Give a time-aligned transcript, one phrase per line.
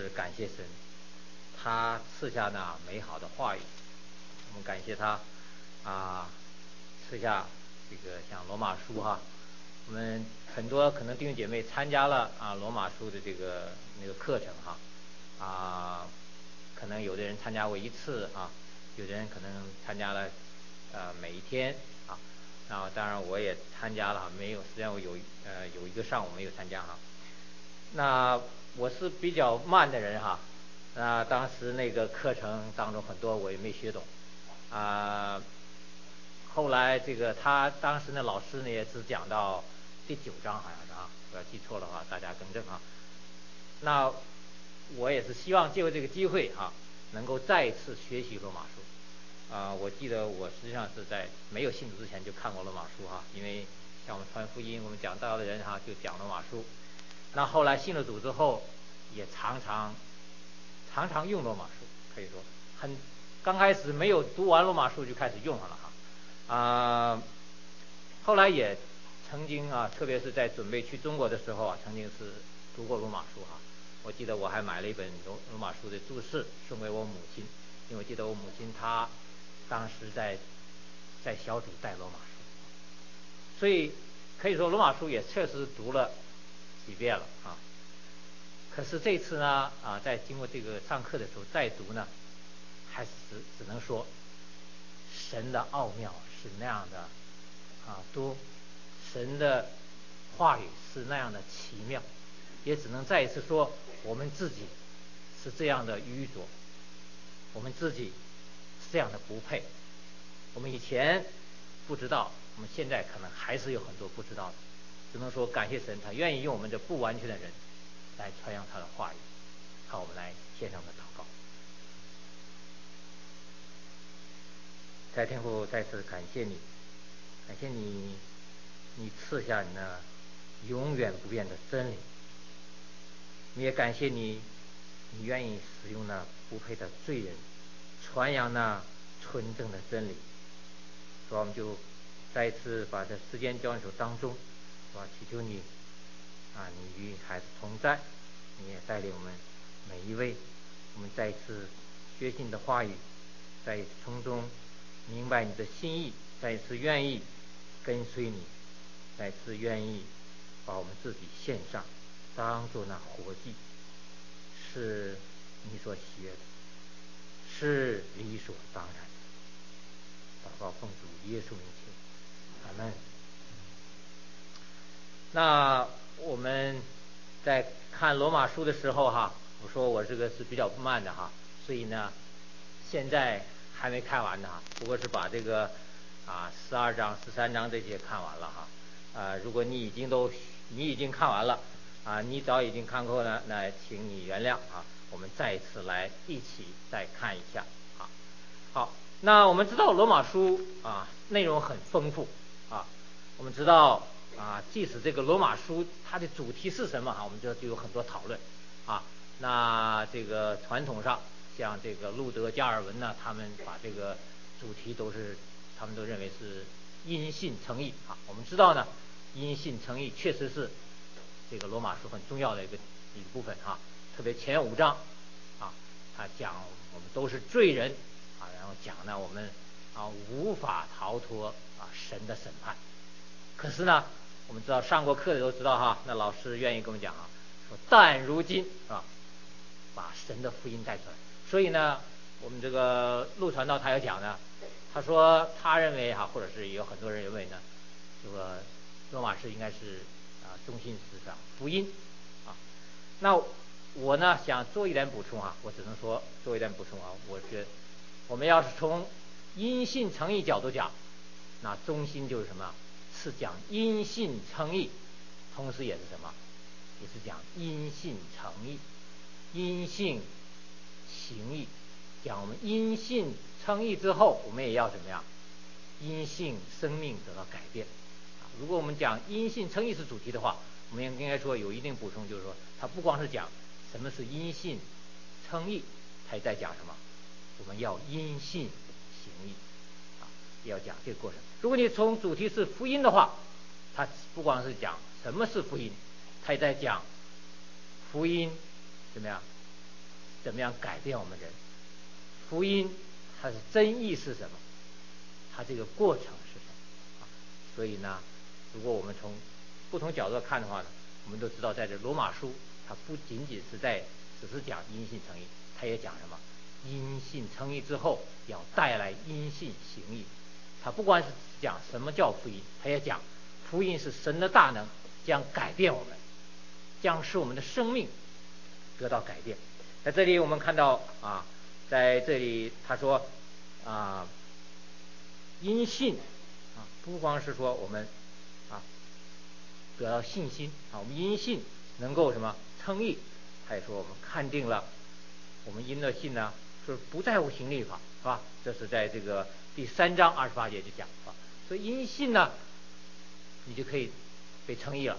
[0.00, 0.64] 是感谢神，
[1.62, 3.60] 他赐下那美好的话语，
[4.50, 5.20] 我们感谢他
[5.84, 6.28] 啊，
[7.08, 7.46] 赐下
[7.90, 9.20] 这个像罗马书哈，
[9.86, 14.76] 我们很多可能弟兄姐妹参加了啊罗马书的这个那个课程哈，
[15.44, 16.06] 啊，
[16.74, 18.50] 可能有的人参加过一次啊，
[18.96, 19.50] 有的人可能
[19.86, 20.28] 参加了
[20.92, 21.76] 呃每一天
[22.06, 22.18] 啊，
[22.68, 26.98] 那当然我也参加了哈，没有，实际上我有呃有一个上午没有参加哈。
[27.92, 28.40] 那
[28.76, 30.36] 我是比较慢的人哈，
[30.96, 34.02] 啊当时那个课程当中很多我也没学懂，
[34.70, 35.40] 啊，
[36.54, 39.62] 后来这个他当时那老师呢也只讲到
[40.08, 42.80] 第九章好像是啊，我要记错的话大家更正啊。
[43.82, 44.10] 那
[44.96, 46.72] 我也是希望借着这个机会哈，
[47.12, 53.64] 能够再次学习罗马书，啊，我记得我实际上是在没有信主之前就看过罗马书哈，因为
[54.04, 56.64] 像我们传福音我们讲道的人哈就讲罗马书。
[57.34, 58.62] 那后来信了主之后，
[59.14, 59.94] 也常常
[60.94, 62.40] 常常用罗马书，可以说
[62.80, 62.96] 很
[63.42, 65.76] 刚开始没有读完罗马书就开始用上了
[66.46, 67.22] 哈，啊，
[68.24, 68.78] 后来也
[69.28, 72.32] 曾经啊，特别是在准备去中国的时候啊，曾经是
[72.76, 73.58] 读过罗马书哈。
[74.04, 77.44] 我记得我还买了一本罗罗马书的注释送给我母亲，
[77.90, 79.08] 因为我记得我母亲她
[79.68, 80.38] 当时在
[81.24, 83.92] 在小组带罗马书，所以
[84.38, 86.12] 可以说罗马书也确实读了。
[86.86, 87.56] 几遍了啊！
[88.74, 92.06] 可是这次呢啊，在经过这个上课的时候再读呢，
[92.92, 94.06] 还是只只能说，
[95.16, 97.08] 神的奥妙是那样的
[97.86, 98.36] 啊多，
[99.12, 99.70] 神的
[100.36, 102.02] 话语是那样的奇妙，
[102.64, 104.66] 也只能再一次说我们自己
[105.42, 106.46] 是这样的愚拙，
[107.52, 108.12] 我们自己
[108.82, 109.62] 是这样的不配，
[110.54, 111.24] 我们以前
[111.86, 114.54] 不知道，我们现在可能还是有很多不知道的。
[115.14, 117.52] 只能说感谢神，他愿意用我们这不完全的人
[118.18, 119.16] 来传扬他的话语。
[119.86, 121.24] 好，我们来献上的祷告。
[125.14, 126.58] 在天父再次感谢你，
[127.46, 128.16] 感谢你，
[128.96, 130.00] 你赐下你那
[130.66, 131.96] 永远不变的真理。
[133.54, 134.40] 你也感谢你，
[135.12, 137.36] 你愿意使用那不配的罪人
[138.02, 138.82] 传扬那
[139.22, 140.16] 纯正的真理。
[141.28, 141.78] 所以我们就
[142.34, 144.36] 再一次把这时间交在手当中。
[144.96, 145.60] 我祈求你，
[146.56, 148.00] 啊，你与孩子同在，
[148.60, 149.34] 你也带领我们
[149.90, 150.36] 每一位，
[150.94, 151.66] 我们再一次
[152.16, 152.92] 学习你的话语，
[153.66, 154.48] 再一次从中
[155.10, 157.22] 明白你的心意，再一次愿意
[157.82, 158.44] 跟随你，
[159.18, 160.04] 再次愿意
[160.64, 161.84] 把我们自己献上，
[162.36, 163.52] 当做那活祭，
[164.72, 165.18] 是
[165.64, 166.36] 你所喜悦的，
[167.58, 169.10] 是理所当然的。
[170.48, 173.13] 祷告奉主耶稣名求，阿门。
[175.34, 175.84] 那
[176.18, 176.80] 我们
[177.44, 179.32] 在看罗马书的时候哈，
[179.64, 181.28] 我说我这个是比较慢的哈，
[181.66, 182.12] 所以呢，
[182.88, 185.72] 现在还没看完呢，不过是把这个
[186.24, 189.20] 啊十二章、十三章这些看完了哈。
[189.20, 190.30] 啊，如果你已经都
[190.68, 191.58] 你已经看完了
[192.04, 197.64] 啊，你早已经看过了，那请你原谅啊，我们再一次来一起再看一下
[197.98, 198.06] 啊。
[198.72, 202.28] 好，那我们知道罗马书啊内容很丰富
[202.70, 202.86] 啊，
[203.36, 204.06] 我们知道。
[204.38, 208.38] 啊，即使这个罗马书它的主题是什么哈，我们这就有很多讨论
[208.86, 209.02] 啊。
[209.40, 211.20] 那这个传统上，
[211.58, 214.16] 像这个路德、加尔文呢，他们把这个
[214.60, 215.36] 主题都是，
[215.78, 216.64] 他们都认为是
[217.04, 218.16] 因信称义啊。
[218.26, 218.86] 我们知道呢，
[219.34, 220.70] 因信称义确实是
[221.50, 222.76] 这个罗马书很重要的一个
[223.16, 223.78] 一部分啊。
[224.16, 224.96] 特别前五章
[225.58, 225.72] 啊，
[226.16, 226.54] 他讲
[226.94, 227.94] 我们都是罪人
[228.40, 229.50] 啊，然后讲呢我们
[229.94, 232.76] 啊无法逃脱啊神的审判。
[233.56, 234.04] 可是呢。
[234.46, 237.26] 我们知道上过课的都知道哈，那老师愿意跟我们讲啊，
[237.68, 239.02] 说但如今啊，
[239.94, 241.12] 把神的福音带出来。
[241.50, 242.00] 所以呢，
[242.40, 244.38] 我们这个陆传道他要讲呢，
[244.92, 247.56] 他说他认为哈，或者是有很多人认为呢，
[248.22, 248.58] 这个
[249.12, 250.02] 罗马书应该是
[250.44, 251.92] 啊中心思想福音
[252.46, 252.54] 啊。
[253.20, 253.40] 那
[253.94, 257.66] 我呢想做一点补充啊，我只能说做一点补充啊，我觉得
[258.28, 259.08] 我们要是从
[259.56, 260.90] 因信诚意角度讲，
[261.62, 262.74] 那中心就是什么？
[263.24, 264.90] 是讲因信称义，
[265.56, 266.34] 同时也是什么？
[267.00, 268.78] 也是讲因信称义，
[269.54, 270.20] 因信
[271.10, 271.66] 行义。
[272.22, 273.34] 讲我们因信
[273.64, 275.24] 称义之后，我们也要怎么样？
[276.02, 277.86] 因信生命得到改变。
[278.60, 280.58] 如果我们讲因信称义是主题的话，
[280.90, 283.48] 我们应该说有一定补充，就是说它不光是讲
[283.90, 284.78] 什么是因信
[285.48, 285.82] 称义，
[286.28, 286.94] 它也在讲什么？
[287.58, 288.68] 我们要因信
[289.24, 289.54] 行义，
[290.70, 291.38] 要讲这个过程。
[291.60, 293.34] 如果你从主题是福音的话，
[293.96, 295.92] 他不光是讲什么是福音，
[296.44, 297.02] 他也在讲
[298.12, 298.50] 福音
[299.12, 299.40] 怎么样
[300.42, 301.50] 怎么样改变我们人。
[302.50, 302.94] 福音
[303.40, 304.50] 它是真意是什么？
[305.56, 306.66] 它这个过程是什
[307.20, 307.26] 么？
[307.74, 308.20] 所以呢，
[308.74, 309.32] 如果我们从
[309.90, 310.86] 不同角度看的话呢，
[311.26, 312.52] 我们都知道，在这罗马书，
[312.88, 314.02] 它不仅仅是在
[314.40, 315.44] 只是讲因信称义，
[315.78, 316.38] 它也讲什么？
[316.86, 320.24] 因信称义之后要带来因信行义。
[320.84, 321.28] 他不管是
[321.62, 323.18] 讲什么叫福音，他也讲
[323.70, 324.86] 福音是神的大能，
[325.26, 326.14] 将改变我们，
[327.02, 328.06] 将使我们的生命
[328.98, 329.56] 得到改变。
[330.04, 331.46] 在这里我们看到啊，
[331.88, 333.26] 在这里他说
[333.86, 334.28] 啊，
[335.62, 336.18] 因信
[336.76, 338.06] 啊，不光是说我们
[338.70, 338.82] 啊
[339.98, 341.64] 得到信心啊，我们因信
[341.98, 342.54] 能够什么
[342.84, 343.16] 称义，
[343.66, 344.84] 他也说我们看定了，
[345.64, 346.52] 我们因的信呢，
[346.84, 348.42] 是不在乎行律法，是吧？
[348.62, 351.34] 这是在这个第三章二十八节就讲啊，
[351.68, 352.52] 所以因信呢，
[353.66, 354.10] 你就可以
[354.66, 355.18] 被称义了，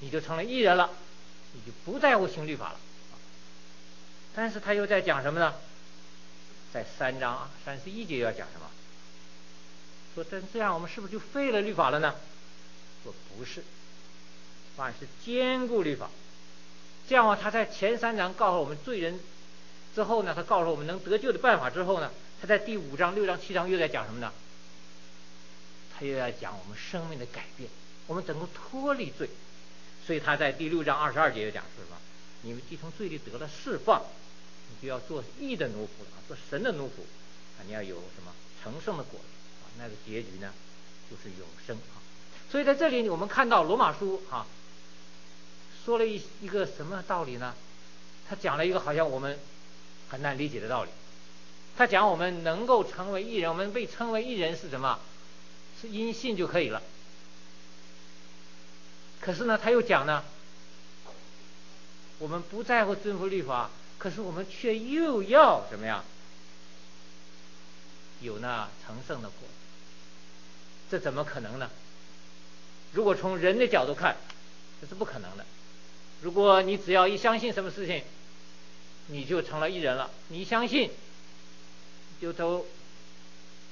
[0.00, 0.90] 你就成了义人了，
[1.52, 2.80] 你就不在乎行律法了。
[4.34, 5.54] 但是他又在讲什么呢？
[6.72, 8.70] 在三章三十一节要讲什么？
[10.14, 12.14] 说这这样我们是不是就废了律法了呢？
[13.02, 13.64] 说不是，
[14.76, 16.08] 反是兼顾律法。
[17.08, 19.18] 这样啊，他在前三章告诉我们罪人。
[19.94, 21.68] 之后呢，他告诉我们能得救的办法。
[21.70, 24.32] 之后呢，他在第五章、六章、七章又在讲什么呢？
[25.92, 27.68] 他又在讲我们生命的改变，
[28.06, 29.28] 我们怎么脱离罪。
[30.06, 31.96] 所以他在第六章二十二节又讲是什么？
[32.42, 34.02] 你们既从罪里得了释放，
[34.70, 37.02] 你就要做义的奴仆了，做神的奴仆
[37.58, 37.66] 啊！
[37.66, 38.32] 你要有什么
[38.62, 39.26] 成圣的果子？
[39.78, 40.52] 那个结局呢，
[41.10, 41.98] 就是永生啊！
[42.50, 44.46] 所以在这里我们看到罗马书、啊，
[45.84, 47.54] 说了一一个什么道理呢？
[48.28, 49.38] 他讲了一个好像我们。
[50.10, 50.90] 很难理解的道理。
[51.78, 54.98] 他讲我们能够成为艺人，我们被称为艺人是什么？
[55.80, 56.82] 是因信就可以了。
[59.20, 60.24] 可是呢，他又讲呢，
[62.18, 66.04] 我们不在乎遵服律法，可是我们却又要怎么样？
[68.22, 69.48] 有那成圣的果。
[70.90, 71.70] 这怎么可能呢？
[72.92, 74.16] 如果从人的角度看，
[74.80, 75.46] 这是不可能的。
[76.22, 78.02] 如果你只要一相信什么事情，
[79.06, 80.10] 你就成了义人了。
[80.26, 80.90] 你相信，
[82.20, 82.66] 就都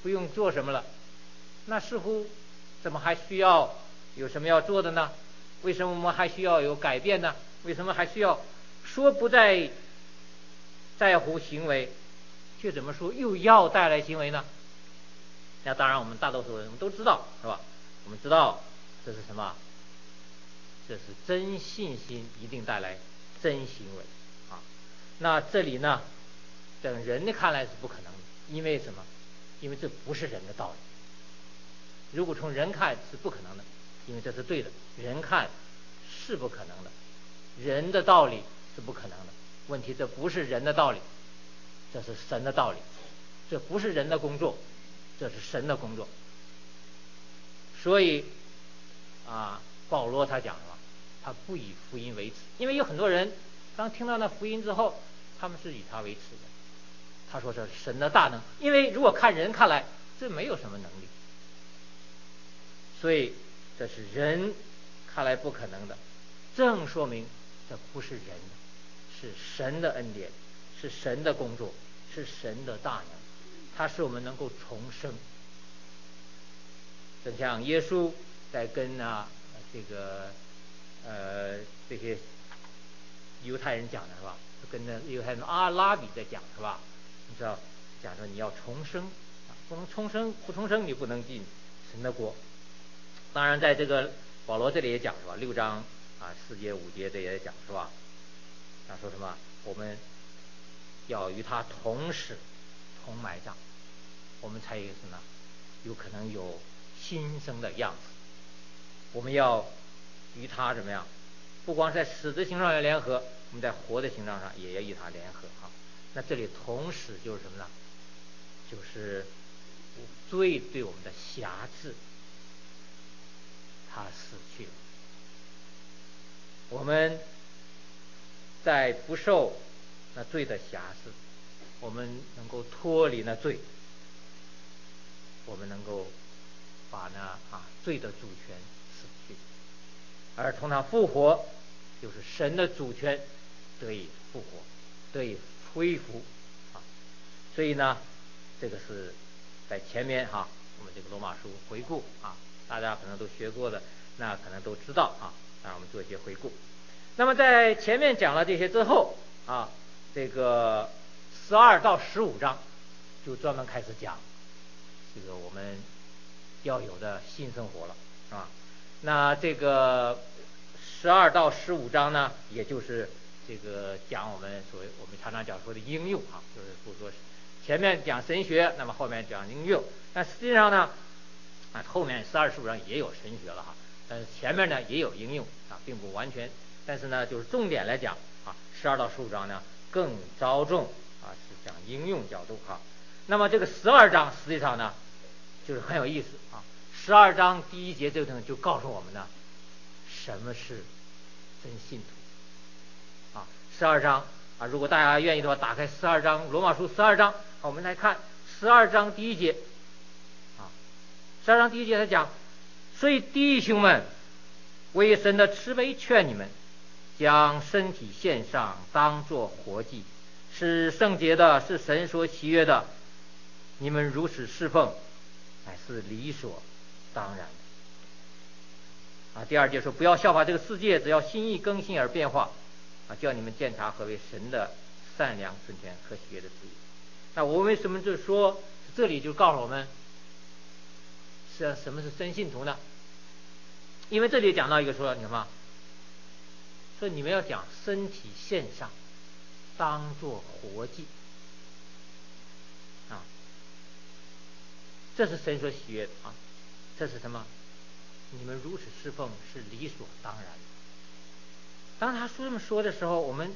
[0.02, 0.84] 不用做什么了。
[1.66, 2.26] 那似乎
[2.82, 3.74] 怎么还需要
[4.14, 5.10] 有什么要做的呢？
[5.62, 7.34] 为什么我们还需要有改变呢？
[7.64, 8.40] 为什么还需要
[8.84, 9.70] 说不再
[10.98, 11.92] 在乎行为，
[12.60, 14.44] 却怎么说又要带来行为呢？
[15.64, 17.60] 那当然，我们大多数人都知道，是吧？
[18.04, 18.62] 我们知道
[19.04, 19.56] 这是什么？
[20.88, 22.96] 这是真信心一定带来
[23.42, 24.04] 真行为
[24.48, 24.62] 啊。
[25.18, 26.02] 那这里呢，
[26.80, 28.12] 等人的看来是不可能，
[28.50, 29.02] 因为什么？
[29.60, 32.16] 因为这不是人的道理。
[32.16, 33.64] 如果从人看是不可能的，
[34.06, 34.70] 因为这是对的。
[34.98, 35.48] 人看
[36.08, 36.90] 是不可能的，
[37.62, 38.42] 人的道理
[38.74, 39.26] 是不可能的。
[39.68, 41.00] 问题这不是人的道理，
[41.92, 42.78] 这是神的道理。
[43.50, 44.56] 这不是人的工作，
[45.18, 46.08] 这是神的工作。
[47.82, 48.24] 所以
[49.28, 50.76] 啊，保罗他讲什么？
[51.24, 53.32] 他不以福音为耻，因为有很多人。
[53.76, 55.00] 当听到那福音之后，
[55.38, 56.45] 他们是以他为耻的。
[57.30, 59.84] 他说：“这是神的大能，因为如果看人看来，
[60.20, 61.08] 这没有什么能力。
[63.00, 63.34] 所以
[63.78, 64.54] 这是人
[65.12, 65.96] 看来不可能的，
[66.56, 67.26] 正说明
[67.68, 68.36] 这不是人，
[69.20, 70.30] 是神的恩典，
[70.80, 71.74] 是神的工作，
[72.14, 73.10] 是神的大能，
[73.76, 75.14] 它使我们能够重生。
[77.24, 78.12] 正像耶稣
[78.52, 79.28] 在跟啊
[79.72, 80.30] 这个
[81.04, 81.58] 呃
[81.88, 82.18] 这些。”
[83.44, 84.34] 犹太人讲的是吧？
[84.72, 86.80] 跟那犹太人阿拉比在讲是吧？
[87.28, 87.58] 你知道，
[88.02, 91.44] 讲说你要重生啊，不能重生，不重生你不能进
[91.90, 92.34] 神的国。
[93.32, 94.12] 当然，在这个
[94.46, 95.36] 保罗这里也讲是吧？
[95.36, 95.84] 六章
[96.20, 97.90] 啊四节五节这也讲是吧？
[98.88, 99.36] 他说什么？
[99.64, 99.98] 我们
[101.08, 102.36] 要与他同死
[103.04, 103.54] 同埋葬，
[104.40, 105.18] 我们才有什么？
[105.84, 106.60] 有可能有
[107.00, 108.08] 新生的样子。
[109.12, 109.66] 我们要
[110.36, 111.06] 与他怎么样？
[111.64, 115.70] 不光在死的形状要联合，我们在活的形状上也要与他联合啊。
[116.16, 117.66] 那这里同时就是什么呢？
[118.72, 119.26] 就是
[120.30, 121.94] 罪对我们的辖制，
[123.92, 124.70] 他死去了。
[126.70, 127.20] 我们
[128.64, 129.60] 在不受
[130.14, 131.12] 那罪的辖制，
[131.80, 133.58] 我们能够脱离那罪，
[135.44, 136.06] 我们能够
[136.90, 137.20] 把那
[137.54, 138.56] 啊罪的主权
[138.98, 139.34] 死去，
[140.34, 141.44] 而从他复活。
[142.02, 143.18] 就是神的主权
[143.80, 144.46] 得以复活，
[145.10, 145.38] 得以
[145.76, 146.24] 恢复
[146.72, 146.80] 啊！
[147.54, 147.98] 所以呢，
[148.58, 149.14] 这个是
[149.68, 150.48] 在前面哈，
[150.80, 152.34] 我们这个罗马书回顾啊，
[152.66, 153.82] 大家可能都学过的，
[154.16, 155.32] 那可能都知道啊。
[155.62, 156.50] 那我们做一些回顾。
[157.16, 159.16] 那么在前面讲了这些之后
[159.46, 159.68] 啊，
[160.14, 160.90] 这个
[161.46, 162.58] 十二到十五章
[163.26, 164.18] 就专门开始讲
[165.14, 165.78] 这个我们
[166.62, 167.94] 要有的新生活了，
[168.30, 168.48] 啊，
[169.02, 170.20] 那这个
[170.82, 173.10] 十二到十五章呢，也就是
[173.46, 177.10] 这个讲我们所谓我们常常讲说的应用啊，就是不说
[177.64, 180.90] 前面讲神学，那么后面讲应用，但实际上呢，
[181.72, 183.74] 啊后面十二十五章也有神学了哈，
[184.08, 186.50] 但是前面呢也有应用啊，并不完全，
[186.84, 190.84] 但是呢就是重点来讲啊，十二到十五章呢更着重
[191.22, 192.80] 啊是讲应用角度哈，
[193.26, 194.94] 那么这个十二章实际上呢
[195.66, 196.62] 就是很有意思啊，
[196.94, 199.26] 十二章第一节这个就告诉我们呢，
[200.08, 200.84] 什么是
[201.64, 202.15] 真信徒，
[203.78, 204.24] 十二章
[204.58, 207.34] 啊，如果大家愿意的话，打开十二章罗马书十二章。
[207.60, 208.16] 我们来看
[208.58, 209.54] 十二章第一节，
[210.58, 210.64] 啊，
[211.44, 212.30] 十二章第一节他讲，
[212.98, 214.02] 所以弟兄们，
[214.94, 216.48] 为神的慈悲劝你们，
[217.18, 220.04] 将身体献上，当作活祭，
[220.56, 222.86] 是圣洁的，是神所喜悦的。
[223.78, 224.94] 你们如此侍奉，
[225.66, 226.62] 乃是理所
[227.12, 227.40] 当然
[229.34, 229.40] 的。
[229.40, 232.48] 啊，第二节说，不要效法这个世界，只要心意更新而变化，
[233.08, 234.72] 啊，叫你们鉴察何为神的
[235.16, 236.70] 善良、纯全、和喜悦的旨意。
[237.34, 238.62] 那我为什么就说
[238.96, 239.86] 这里就告诉我们，
[241.56, 242.78] 是什么是真信徒呢？
[244.08, 245.46] 因为这里讲到一个说，你看嘛，
[246.98, 248.90] 说你们要讲身体献上，
[249.76, 251.04] 当做活祭，
[253.10, 253.22] 啊，
[255.16, 256.32] 这是神所喜悦的啊，
[256.98, 257.44] 这是什么？
[258.30, 260.65] 你们如此侍奉是理所当然的。
[261.98, 263.52] 当他说这么说的时候，我们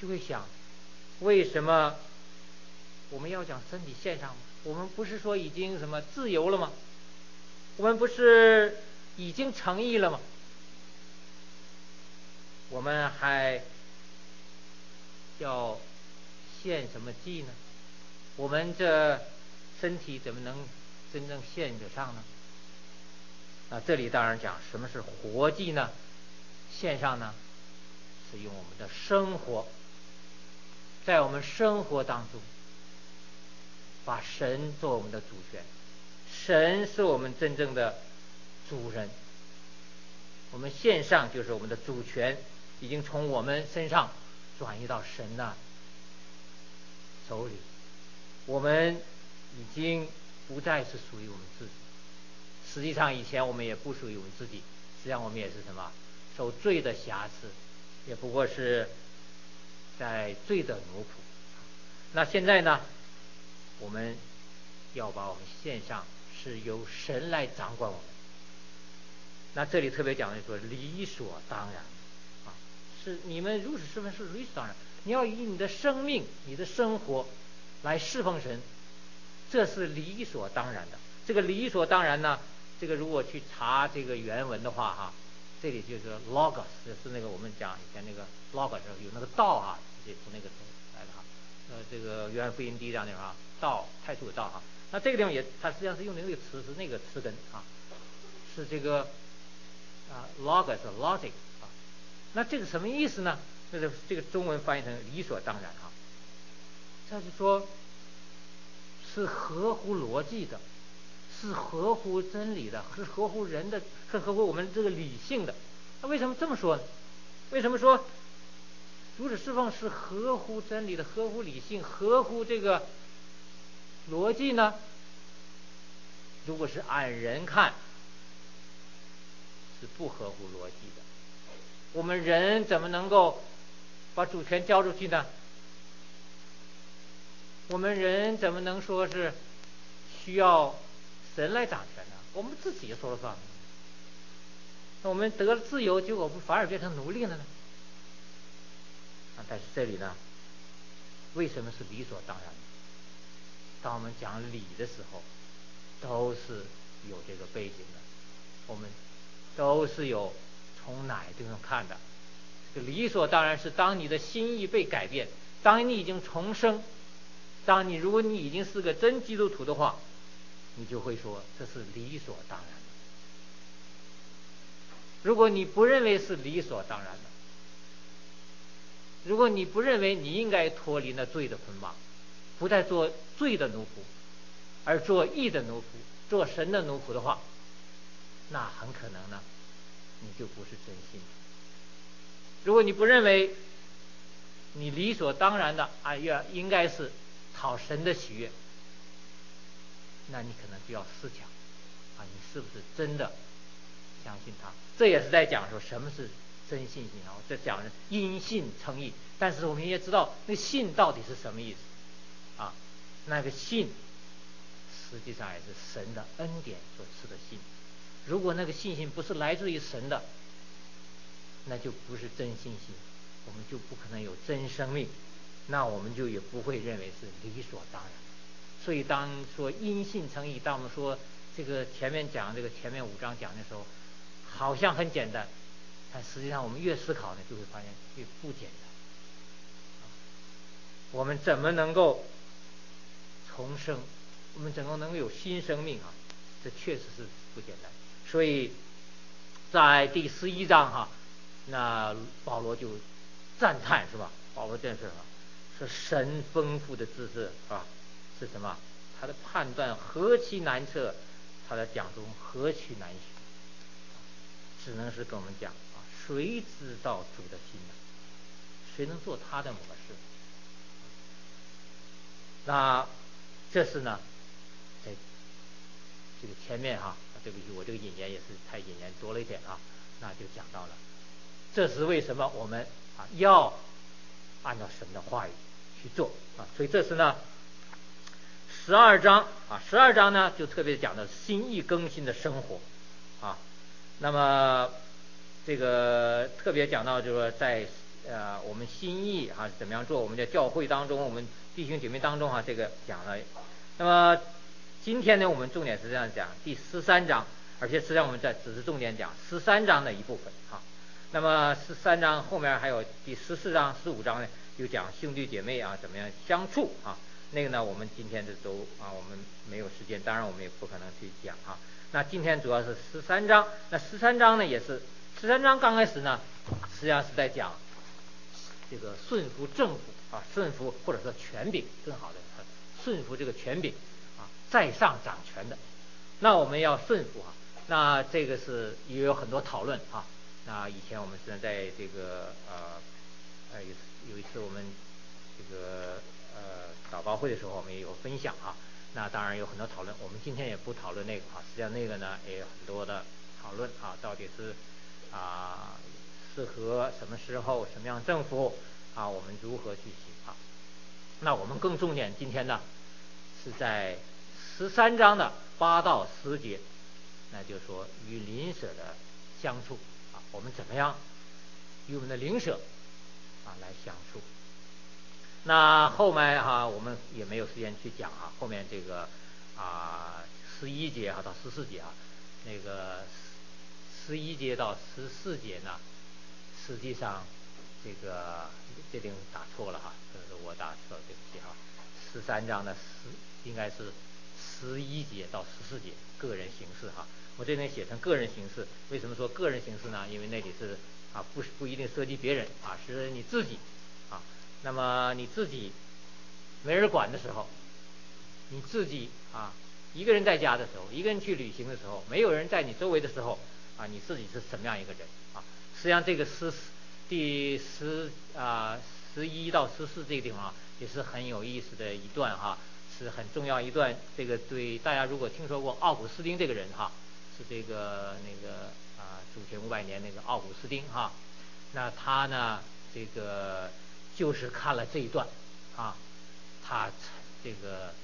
[0.00, 0.46] 就会想。
[1.20, 1.96] 为什么
[3.10, 4.36] 我们要讲身体献上？
[4.62, 6.70] 我们不是说已经什么自由了吗？
[7.76, 8.78] 我们不是
[9.16, 10.20] 已经诚意了吗？
[12.70, 13.64] 我们还
[15.38, 15.80] 要
[16.62, 17.48] 献什么祭呢？
[18.36, 19.20] 我们这
[19.80, 20.64] 身体怎么能
[21.12, 22.22] 真正献得上呢？
[23.70, 25.90] 啊，这里当然讲什么是活祭呢？
[26.74, 27.34] 献上呢，
[28.30, 29.66] 是用我们的生活。
[31.04, 32.40] 在我们生活当中，
[34.04, 35.62] 把神做我们的主权，
[36.30, 37.98] 神是我们真正的
[38.68, 39.10] 主人。
[40.50, 42.38] 我们献上就是我们的主权，
[42.80, 44.10] 已经从我们身上
[44.58, 45.54] 转移到神的
[47.28, 47.52] 手里。
[48.46, 48.96] 我们
[49.58, 50.08] 已经
[50.46, 51.72] 不再是属于我们自己。
[52.78, 54.62] 实际上，以前我们也不属于我们自己，
[54.98, 55.90] 实际上我们也是什么？
[56.36, 57.48] 受罪的瑕疵，
[58.06, 58.88] 也不过是。
[59.98, 61.06] 在罪的奴仆，
[62.12, 62.80] 那现在呢？
[63.80, 64.16] 我们
[64.94, 66.06] 要把我们献上，
[66.40, 68.06] 是由神来掌管我们。
[69.54, 71.82] 那这里特别讲的说理所当然，
[72.46, 72.54] 啊，
[73.02, 74.76] 是你们如此侍奉是理所当然。
[75.02, 77.26] 你要以你的生命、你的生活
[77.82, 78.60] 来侍奉神，
[79.50, 80.98] 这是理所当然的。
[81.26, 82.38] 这个理所当然呢，
[82.80, 85.12] 这个如果去查这个原文的话，哈，
[85.62, 89.78] 这里就是 logos，是那个我们讲以前那个 logos 有那个道啊。
[90.24, 90.48] 从那个
[90.96, 91.22] 来的哈，
[91.70, 97.62] 呃，这个约翰福音第一章那哈，道太初有道哈，那这个地方也，它实际上是用的那个词是那个词根啊，
[98.56, 99.06] 是这个
[100.10, 101.68] 啊 logos logic 啊，
[102.32, 103.38] 那这个什么意思呢？
[103.70, 105.92] 那这这个中文翻译成理所当然啊，
[107.10, 107.68] 这是说，
[109.14, 110.58] 是合乎逻辑的，
[111.40, 113.80] 是合乎真理的，是合乎人的，
[114.10, 115.54] 是合乎我们这个理性的。
[116.02, 116.82] 那为什么这么说呢？
[117.50, 118.04] 为什么说？
[119.18, 122.86] 如此释放是合乎真理的，合乎理性，合乎这个
[124.10, 124.74] 逻辑呢？
[126.46, 127.72] 如果是按人看，
[129.80, 131.02] 是不合乎逻辑的。
[131.92, 133.42] 我们人怎么能够
[134.14, 135.26] 把主权交出去呢？
[137.68, 139.32] 我们人怎么能说是
[140.24, 140.74] 需要
[141.38, 142.16] 神来掌权呢？
[142.32, 143.36] 我们自己说了算。
[145.04, 147.44] 那我们得了自由，结果我们反而变成奴隶了呢？
[149.48, 150.16] 但是这里呢，
[151.34, 152.52] 为什么是理所当然？
[153.84, 155.22] 当我们讲理的时候，
[156.02, 156.64] 都是
[157.08, 158.00] 有这个背景的。
[158.66, 158.90] 我们
[159.56, 160.34] 都是有
[160.82, 161.96] 从哪地方看的？
[162.74, 165.28] 这个理所当然是当你的心意被改变，
[165.62, 166.82] 当你已经重生，
[167.64, 170.00] 当你如果你已经是个真基督徒的话，
[170.78, 172.74] 你就会说这是理所当然的。
[175.24, 177.18] 如果你不认为是理所当然的，
[179.24, 181.94] 如果你不认为你应该脱离那罪的捆绑，
[182.58, 183.86] 不再做罪的奴仆，
[184.84, 185.82] 而做义的奴仆，
[186.30, 187.40] 做神的奴仆的话，
[188.50, 189.40] 那很可能呢，
[190.20, 191.20] 你就不是真心。
[192.64, 193.54] 如果你不认为
[194.74, 197.10] 你理所当然的啊，要应该是
[197.56, 198.50] 讨神的喜悦，
[200.30, 201.46] 那你可能就要思想
[202.18, 203.32] 啊，你是不是真的
[204.24, 204.70] 相信他？
[204.98, 206.30] 这也是在讲说什么是
[206.68, 207.36] 真信心啊？
[207.48, 211.78] 这讲的因信称义，但是我们也知道那信到底是什么意思
[212.62, 212.72] 啊？
[213.26, 213.92] 那个信
[215.10, 217.58] 实际上也是神的恩典所赐的信。
[218.26, 220.22] 如果那个信心不是来自于神的，
[221.66, 222.94] 那就不是真信心。
[223.46, 225.08] 我们就不可能有真生命，
[225.68, 228.12] 那我们就也不会认为是理所当然。
[228.88, 231.18] 所以当说因信称义，当我们说
[231.54, 233.84] 这个前面讲这个前面五章讲的时候，
[234.50, 235.46] 好像很简单，
[236.10, 238.88] 但实际上我们越思考呢，就会发现越不简单。
[241.12, 242.24] 我们怎么能够
[243.54, 244.00] 重生？
[244.54, 246.08] 我们怎么能够有新生命啊？
[246.64, 247.92] 这确实是不简单。
[248.26, 248.72] 所以
[249.70, 251.10] 在第十一章哈，
[251.66, 252.92] 那保罗就。
[253.60, 254.30] 赞叹是吧？
[254.54, 255.12] 保罗这是什么？
[255.78, 257.84] 是神丰富的知识是吧？
[258.38, 258.76] 是什么？
[259.20, 261.14] 他的判断何其难测，
[261.68, 263.18] 他的讲中何其难学，
[264.84, 267.94] 只能是跟我们讲啊，谁知道主的心呢？
[268.96, 270.14] 谁能做他的模式？
[272.66, 273.06] 那
[273.72, 274.20] 这是呢，
[275.04, 275.12] 在
[276.40, 279.78] 这个前面哈，对不起，我这个引言也是太引言多了一点啊，
[280.20, 280.94] 那就讲到了，
[281.74, 282.86] 这是为什么我们。
[283.18, 283.76] 啊，要
[284.62, 285.50] 按照神的话语
[286.00, 287.34] 去做啊，所以这是呢，
[288.88, 292.80] 十二章啊，十二章呢就特别讲的心意更新的生活
[293.46, 293.58] 啊。
[294.20, 294.88] 那么
[295.66, 297.84] 这个特别讲到就是说在
[298.26, 303.36] 呃我们心意啊怎么样做，我们在教会当中，我们弟兄姐妹当中、啊，这个讲了。
[303.98, 304.40] 那么
[305.04, 307.44] 今天呢，我们重点是这样讲第十三章，
[307.80, 310.80] 而且实际上我们在只是重点讲十三章的一部分啊。
[311.32, 317.18] 那么十三章后面还有第十四章、十五章呢，就讲兄弟姐妹啊怎么样相处啊？
[317.52, 319.38] 那个呢，我们今天这都啊，我们
[319.70, 321.78] 没有时间，当然我们也不可能去讲啊。
[322.12, 325.02] 那今天主要是十三章，那十三章呢也是
[325.40, 326.40] 十三章刚开始呢，
[326.94, 327.72] 实际上是在讲
[328.90, 332.36] 这个顺服政府啊，顺服或者说权柄，更好的
[333.04, 333.94] 顺服这个权柄
[334.38, 335.78] 啊，在上掌权的，
[336.40, 337.54] 那我们要顺服啊。
[337.86, 340.26] 那这个是也有很多讨论啊。
[340.66, 343.00] 那以前我们是在这个呃
[343.72, 343.88] 呃有
[344.32, 344.84] 有一次我们
[345.56, 346.20] 这个
[346.54, 348.76] 呃祷告会的时候，我们也有分享啊。
[349.14, 351.62] 那当然有很多讨论，我们今天也不讨论那个啊。
[351.62, 353.24] 实际上那个呢也有很多的
[353.62, 354.74] 讨论啊，到底是
[355.32, 355.96] 啊
[356.54, 358.76] 适合什么时候什么样政府
[359.14, 360.54] 啊，我们如何去行啊？
[361.40, 362.80] 那我们更重点今天呢
[363.64, 364.18] 是在
[364.76, 366.78] 十三章的八到十节，
[367.52, 369.16] 那就是说与邻舍的
[369.62, 369.98] 相处
[370.34, 370.42] 啊。
[370.52, 371.16] 我们怎么样
[372.08, 372.78] 与我们的邻舍
[373.64, 374.40] 啊来相处？
[375.64, 378.52] 那后面哈、我们也没有时间去讲啊。
[378.58, 379.28] 后面这个
[379.76, 380.42] 啊
[380.78, 382.14] 十一节啊到十四节啊，
[382.64, 383.24] 那个
[384.26, 385.98] 十一节到十四节呢，
[386.86, 387.44] 实际上
[388.02, 388.70] 这个
[389.12, 391.74] 这里打错了哈，这是我打错，对不起哈。
[392.32, 393.28] 十三章的十
[393.68, 394.12] 应该是
[394.58, 397.26] 十一节到十四节，个人形式哈。
[397.58, 400.26] 我这边写成个人形式，为什么说个人形式呢？
[400.30, 400.96] 因为那里是
[401.34, 403.78] 啊，不是不一定涉及别人啊，是你自己。
[404.82, 405.92] 那么你自己
[406.82, 407.66] 没人管的时候，
[408.70, 409.72] 你自己啊
[410.14, 413.58] 一个人在家的时候，一个人去旅行的时候，没有人在你周围的时候
[413.96, 415.22] 啊，你自己是什么样一个人
[415.54, 415.62] 啊？
[415.96, 416.72] 实际上这个十
[417.28, 418.98] 第十啊
[419.34, 422.78] 十一到十四这个地方啊，也是很有意思的一段哈、
[423.18, 424.16] 是很重要一段。
[424.36, 427.10] 这个对大家如果听说过奥古斯丁这个人哈。
[427.58, 431.32] 是这个那个啊，主前五百年那个奥古斯丁哈，
[431.92, 432.80] 那他呢，
[433.12, 433.90] 这个
[434.38, 435.46] 就是看了这一段
[435.96, 436.16] 啊，
[436.86, 437.10] 他
[437.64, 438.14] 这个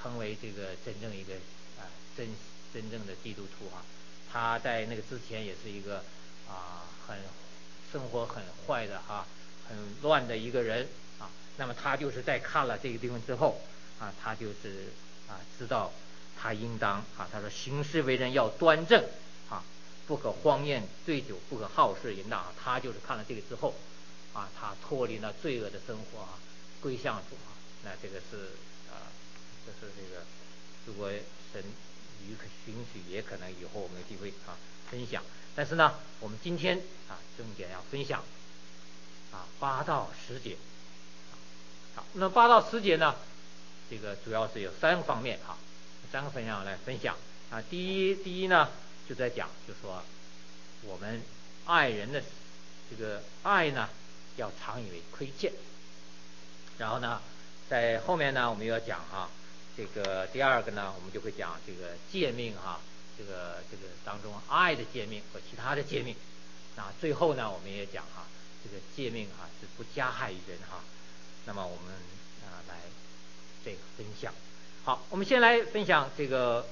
[0.00, 1.34] 成为这个真正一个
[1.78, 2.26] 啊真
[2.74, 3.84] 真正的基督徒啊。
[4.32, 6.04] 他在那个之前也是一个
[6.48, 7.16] 啊很
[7.92, 9.26] 生活很坏的哈、
[9.68, 10.88] 很乱的一个人
[11.20, 11.30] 啊。
[11.58, 13.60] 那么他就是在看了这个地方之后
[14.00, 14.92] 啊，他就是
[15.28, 15.92] 啊知道。
[16.44, 19.04] 他应当啊，他说行事为人要端正
[19.48, 19.62] 啊，
[20.08, 22.52] 不可荒宴醉酒，不可好事淫荡。
[22.60, 23.72] 他就是看了这个之后
[24.32, 26.38] 啊，他脱离了罪恶的生活啊，
[26.80, 27.52] 归向主啊。
[27.84, 28.52] 那这个是
[28.90, 29.10] 啊，
[29.66, 30.24] 这是这个，
[30.86, 31.10] 如果
[31.52, 31.62] 神
[32.26, 32.36] 允
[32.92, 34.56] 许，也可能以后我们有机会啊
[34.90, 35.22] 分享。
[35.54, 38.22] 但是呢，我们今天啊重点要分享
[39.32, 40.56] 啊八到十节。
[41.94, 43.16] 好，那八到十节呢，
[43.90, 45.56] 这个主要是有三个方面哈。
[46.10, 47.16] 三个分享来分享
[47.50, 48.68] 啊，第一，第一呢
[49.08, 50.02] 就在讲，就说
[50.82, 51.22] 我们
[51.64, 52.22] 爱人的
[52.90, 53.88] 这个爱呢，
[54.36, 55.52] 要常以为亏欠
[56.78, 57.20] 然后呢，
[57.68, 59.28] 在后面呢，我们又要讲哈，
[59.76, 62.80] 这个第二个呢，我们就会讲这个诫命哈，
[63.16, 66.16] 这个这个当中爱的诫命和其他的诫命。
[66.76, 68.26] 那最后呢，我们也讲哈，
[68.64, 70.80] 这个诫命哈是不加害于人哈。
[71.44, 71.94] 那么我们
[72.44, 72.76] 啊来
[73.64, 74.32] 这个分享。
[74.84, 76.66] 好，我们先来分享这个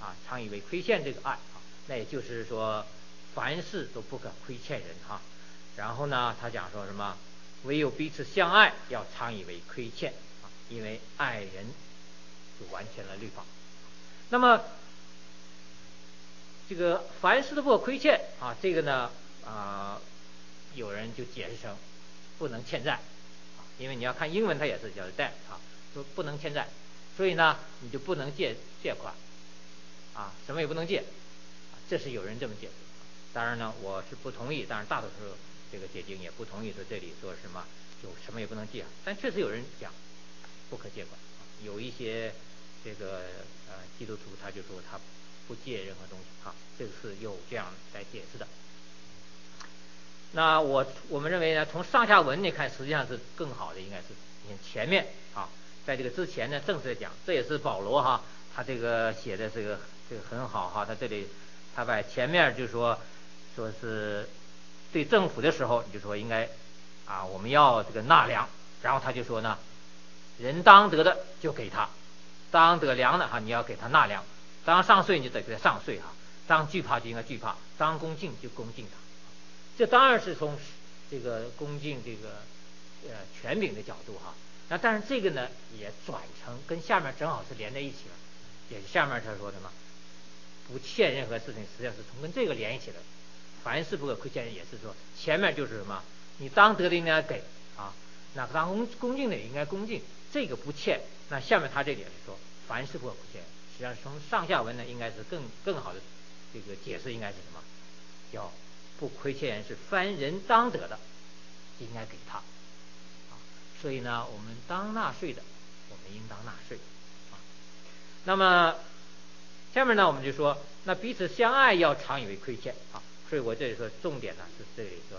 [0.00, 2.84] 啊，常以为亏欠这个爱啊，那也就是说，
[3.34, 5.20] 凡事都不可亏欠人哈。
[5.76, 7.16] 然后呢，他讲说什么？
[7.64, 11.66] 唯有彼此相爱，要常以为亏欠啊，因为爱人
[12.58, 13.44] 就完全了律法。
[14.30, 14.64] 那么
[16.68, 19.10] 这个凡事都不亏欠啊，这个呢
[19.46, 20.00] 啊，
[20.74, 21.76] 有人就解释成
[22.36, 22.98] 不能欠债，
[23.78, 25.60] 因为你要看英文，它也是叫 debt 啊，
[25.94, 26.66] 说不能欠债，
[27.16, 29.14] 所以呢，你就不能借借款
[30.14, 31.04] 啊，什么也不能借，
[31.88, 32.72] 这是有人这么解释。
[33.32, 35.36] 当然呢，我是不同意，但是大多数。
[35.72, 37.64] 这个解经也不同意说这里说什么
[38.02, 39.90] 就什么也不能借，但确实有人讲
[40.68, 41.18] 不可借款。
[41.64, 42.34] 有一些
[42.84, 43.22] 这个
[43.68, 45.00] 呃基督徒他就说他
[45.48, 48.46] 不借任何东西啊，这个是有这样来解释的。
[50.32, 54.08] 那我我们认为呢，从上下文来看，实际上是更好的，应该是
[54.46, 55.48] 你看前面啊，
[55.86, 58.22] 在这个之前呢，正式的讲，这也是保罗哈，
[58.54, 59.80] 他这个写的这个
[60.10, 61.28] 这个很好哈，他这里
[61.74, 62.98] 他把前面就说
[63.56, 64.28] 说是。
[64.92, 66.48] 对政府的时候，你就说应该，
[67.06, 68.46] 啊，我们要这个纳粮，
[68.82, 69.58] 然后他就说呢，
[70.38, 71.88] 人当得的就给他，
[72.50, 74.22] 当得粮的哈，你要给他纳粮，
[74.64, 76.12] 当上税你就得给他上税哈，
[76.46, 78.96] 当惧怕就应该惧怕，当恭敬就恭敬他，
[79.78, 80.58] 这当然是从
[81.10, 82.42] 这个恭敬这个
[83.08, 84.34] 呃权柄的角度哈，
[84.68, 88.14] 那但是这个呢也转成跟下面正好是连在一起了，
[88.68, 89.70] 也是下面他说的嘛，
[90.68, 92.96] 不欠任何事情，实际上是从跟这个连一起的。
[93.64, 96.02] 凡事不可亏欠人，也是说前面就是什么，
[96.38, 97.42] 你当得的应该给
[97.76, 97.94] 啊，
[98.34, 101.00] 那当恭恭敬的也应该恭敬，这个不欠。
[101.28, 106.00] 那下面他这点是说，凡事不可亏欠，实际上从上下文呢，应该是更更好的
[106.52, 107.60] 这个解释，应该是什么？
[108.32, 108.50] 叫
[108.98, 110.98] 不亏欠人是凡人当得的，
[111.78, 112.38] 应该给他。
[112.38, 113.38] 啊，
[113.80, 115.42] 所以呢，我们当纳税的，
[115.88, 116.78] 我们应当纳税。
[117.30, 117.38] 啊，
[118.24, 118.74] 那么
[119.72, 123.00] 下面呢，我们就说，那彼此相爱要常以为亏欠啊。
[123.32, 125.18] 所以我这里说重点呢是这里说，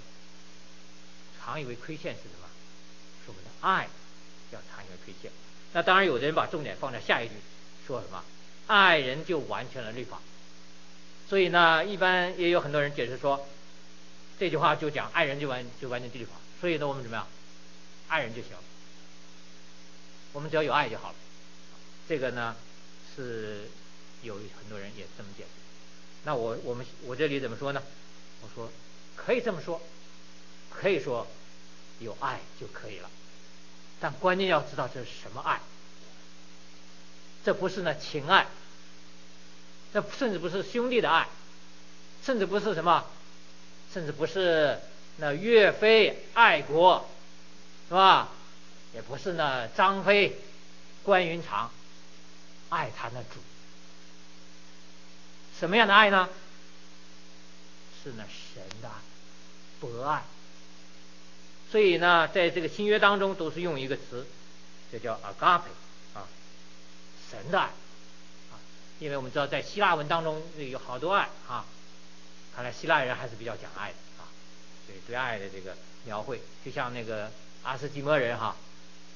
[1.41, 2.47] 常以为亏欠是什么？
[3.25, 3.89] 是我们的爱
[4.51, 5.31] 要常以为亏欠。
[5.71, 7.33] 那当然有的人把重点放在下一句，
[7.87, 8.23] 说什么？
[8.67, 10.21] 爱人就完全了律法。
[11.27, 13.47] 所以呢，一般也有很多人解释说，
[14.37, 16.33] 这句话就讲爱人就完就完全律法。
[16.61, 17.27] 所以呢，我们怎么样？
[18.09, 18.51] 爱人就行，
[20.33, 21.15] 我们只要有爱就好了。
[22.07, 22.55] 这个呢
[23.15, 23.71] 是
[24.21, 25.49] 有很多人也这么解释。
[26.25, 27.81] 那我我们我这里怎么说呢？
[28.43, 28.69] 我说，
[29.15, 29.81] 可以这么说，
[30.69, 31.25] 可以说
[31.99, 33.09] 有爱就可以了，
[33.99, 35.59] 但关键要知道这是什么爱。
[37.45, 38.47] 这不是那情爱，
[39.93, 41.27] 这甚至不是兄弟的爱，
[42.23, 43.05] 甚至不是什么，
[43.93, 44.79] 甚至不是
[45.17, 47.09] 那岳飞爱国，
[47.89, 48.29] 是吧？
[48.93, 50.39] 也不是那张飞、
[51.03, 51.71] 关云长
[52.69, 53.39] 爱他那主。
[55.59, 56.29] 什么样的爱呢？
[58.03, 58.89] 是那神的
[59.79, 60.23] 博爱，
[61.71, 64.27] 所以呢，在这个新约当中都是用一个词，
[64.91, 65.71] 就叫 agape
[66.13, 66.27] 啊，
[67.31, 67.67] 神的爱
[68.51, 68.59] 啊，
[68.99, 71.65] 因为我们知道在希腊文当中有好多爱啊，
[72.53, 74.27] 看来希腊人还是比较讲爱的啊，
[74.85, 77.31] 对对爱的这个描绘，就像那个
[77.63, 78.57] 阿斯基摩人哈，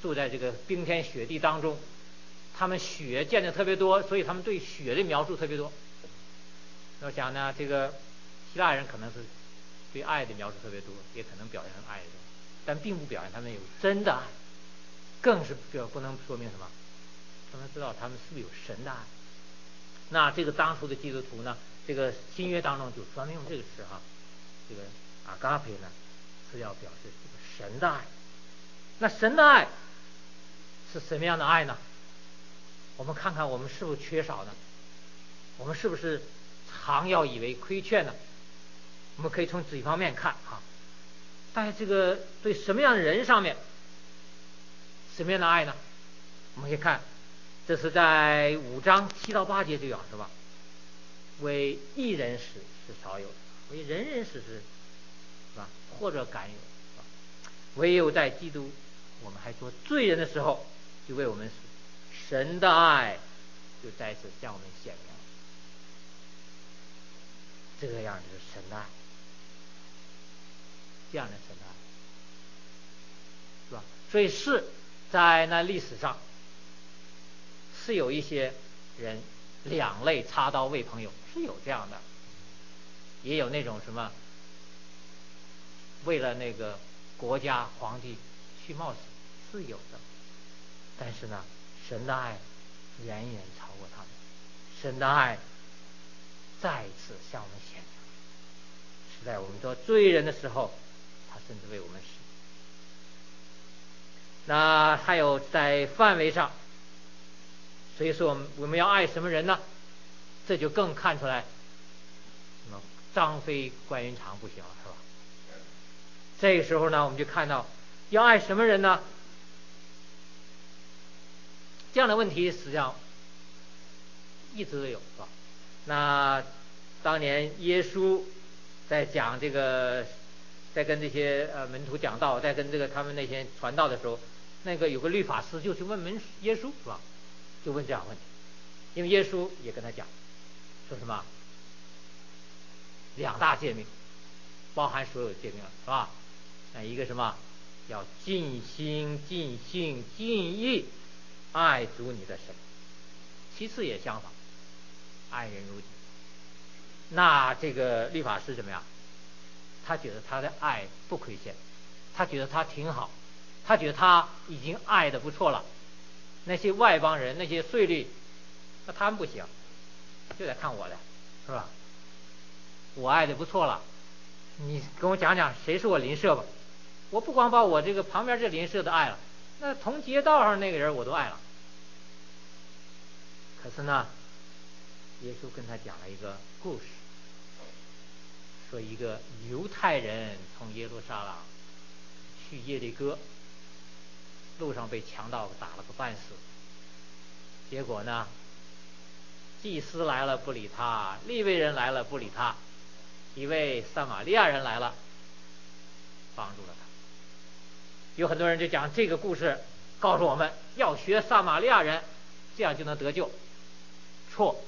[0.01, 1.77] 住在这个冰天雪地当中，
[2.57, 5.73] 他们雪见的特别多，所以他们对雪的描述特别多。
[7.01, 7.93] 我想呢，这个。
[8.57, 9.23] 希腊人可能是
[9.93, 12.05] 对爱的描述特别多，也可能表现爱的，
[12.65, 14.23] 但并不表现他们有真的爱，
[15.21, 16.67] 更是表不能说明什么，
[17.51, 18.97] 他们知道他们是不是有神的爱。
[20.09, 24.01] 那这个当初的基督徒呢，这个新约当中就专门用这个词哈，
[24.67, 24.81] 这个
[25.27, 25.87] 阿嘎培呢
[26.51, 28.05] 是要表示这个神的爱。
[28.97, 29.67] 那神的爱
[30.91, 31.77] 是什么样的爱呢？
[32.95, 34.51] 我们看看我们是不是缺少呢？
[35.59, 36.23] 我们是不是
[36.67, 38.15] 常要以为亏欠呢？
[39.17, 40.61] 我们可以从几方面看哈，
[41.53, 43.57] 在这个对什么样的人上面，
[45.15, 45.75] 什么样的爱呢？
[46.55, 47.01] 我们可以看，
[47.67, 50.29] 这是在五章七到八节这样是吧？
[51.41, 52.43] 为一人死
[52.87, 53.33] 是少有的，
[53.71, 54.61] 为人人死是，
[55.53, 55.67] 是吧？
[55.99, 56.55] 或者敢有，
[57.75, 58.71] 唯有在基督
[59.23, 60.65] 我们还做罪人的时候，
[61.07, 61.53] 就为我们死，
[62.29, 63.17] 神的爱
[63.83, 65.13] 就再次向我们显明，
[67.81, 68.85] 这个样子神的爱。
[71.11, 71.67] 这样的神爱，
[73.69, 73.83] 是吧？
[74.11, 74.65] 所以是
[75.11, 76.17] 在那历史上
[77.85, 78.53] 是有一些
[78.99, 79.21] 人
[79.63, 81.99] 两肋插刀为朋友，是有这样的，
[83.23, 84.11] 也有那种什么
[86.05, 86.79] 为了那个
[87.17, 88.17] 国家皇帝
[88.65, 88.97] 去冒死，
[89.51, 89.99] 是有的。
[90.99, 91.43] 但是呢，
[91.87, 92.39] 神的爱
[93.05, 94.07] 远远超过他们，
[94.81, 95.37] 神的爱
[96.61, 97.91] 再次向我们显明，
[99.19, 100.73] 是在我们做罪人的时候，
[101.47, 102.07] 甚至为我们死。
[104.45, 106.51] 那还有在范围上，
[107.97, 109.59] 所以说我们我们要爱什么人呢？
[110.47, 111.43] 这就更看出来，
[112.63, 112.81] 什么
[113.13, 114.95] 张飞关云长不行了，是吧？
[116.39, 117.67] 这个时候呢，我们就看到
[118.11, 119.01] 要爱什么人呢？
[121.93, 122.95] 这样的问题实际上
[124.55, 125.27] 一直都有，是吧？
[125.85, 126.43] 那
[127.03, 128.21] 当年耶稣
[128.87, 130.05] 在讲这个，
[130.77, 134.19] 在跟这些呃门徒讲道，在跟这个他们那些传道的时候。
[134.63, 136.99] 那个有个律法师就去问门耶稣是吧？
[137.63, 138.21] 就问这样问题，
[138.95, 140.05] 因为耶稣也跟他讲，
[140.89, 141.23] 说什么？
[143.15, 143.85] 两大诫命，
[144.75, 146.09] 包含所有诫命了，是吧？
[146.73, 147.35] 那一个什么？
[147.87, 150.85] 要尽心、尽性、尽意
[151.53, 152.53] 爱主你的神。
[153.57, 154.31] 其次也相仿，
[155.31, 155.85] 爱人如己。
[157.11, 158.83] 那这个律法师怎么样？
[159.87, 161.55] 他觉得他的爱不亏欠，
[162.15, 163.09] 他觉得他挺好。
[163.65, 165.61] 他觉得他已经爱的不错了，
[166.45, 168.05] 那些外邦人，那些税吏，
[168.85, 169.43] 那他们不行，
[170.39, 170.95] 就得看我的，
[171.45, 171.67] 是吧？
[172.95, 173.81] 我爱的不错了，
[174.59, 176.45] 你跟我讲讲谁是我邻舍吧？
[177.09, 179.17] 我不光把我这个旁边这邻舍都爱了，
[179.59, 181.37] 那同街道上那个人我都爱了。
[183.61, 184.07] 可是呢，
[185.23, 186.85] 耶稣跟他讲了一个故事，
[188.69, 191.33] 说一个犹太人从耶路撒冷
[192.49, 193.17] 去耶利哥。
[194.59, 196.33] 路上被强盗打了个半死，
[197.69, 198.27] 结果呢，
[199.61, 202.55] 祭司来了不理他，利未人来了不理他，
[203.35, 204.95] 一位撒玛利亚人来了，
[206.35, 206.85] 帮助了他。
[208.15, 209.59] 有很多人就讲这个故事，
[209.99, 212.01] 告诉我们要学撒玛利亚人，
[212.57, 213.29] 这样就能得救。
[214.33, 214.63] 错，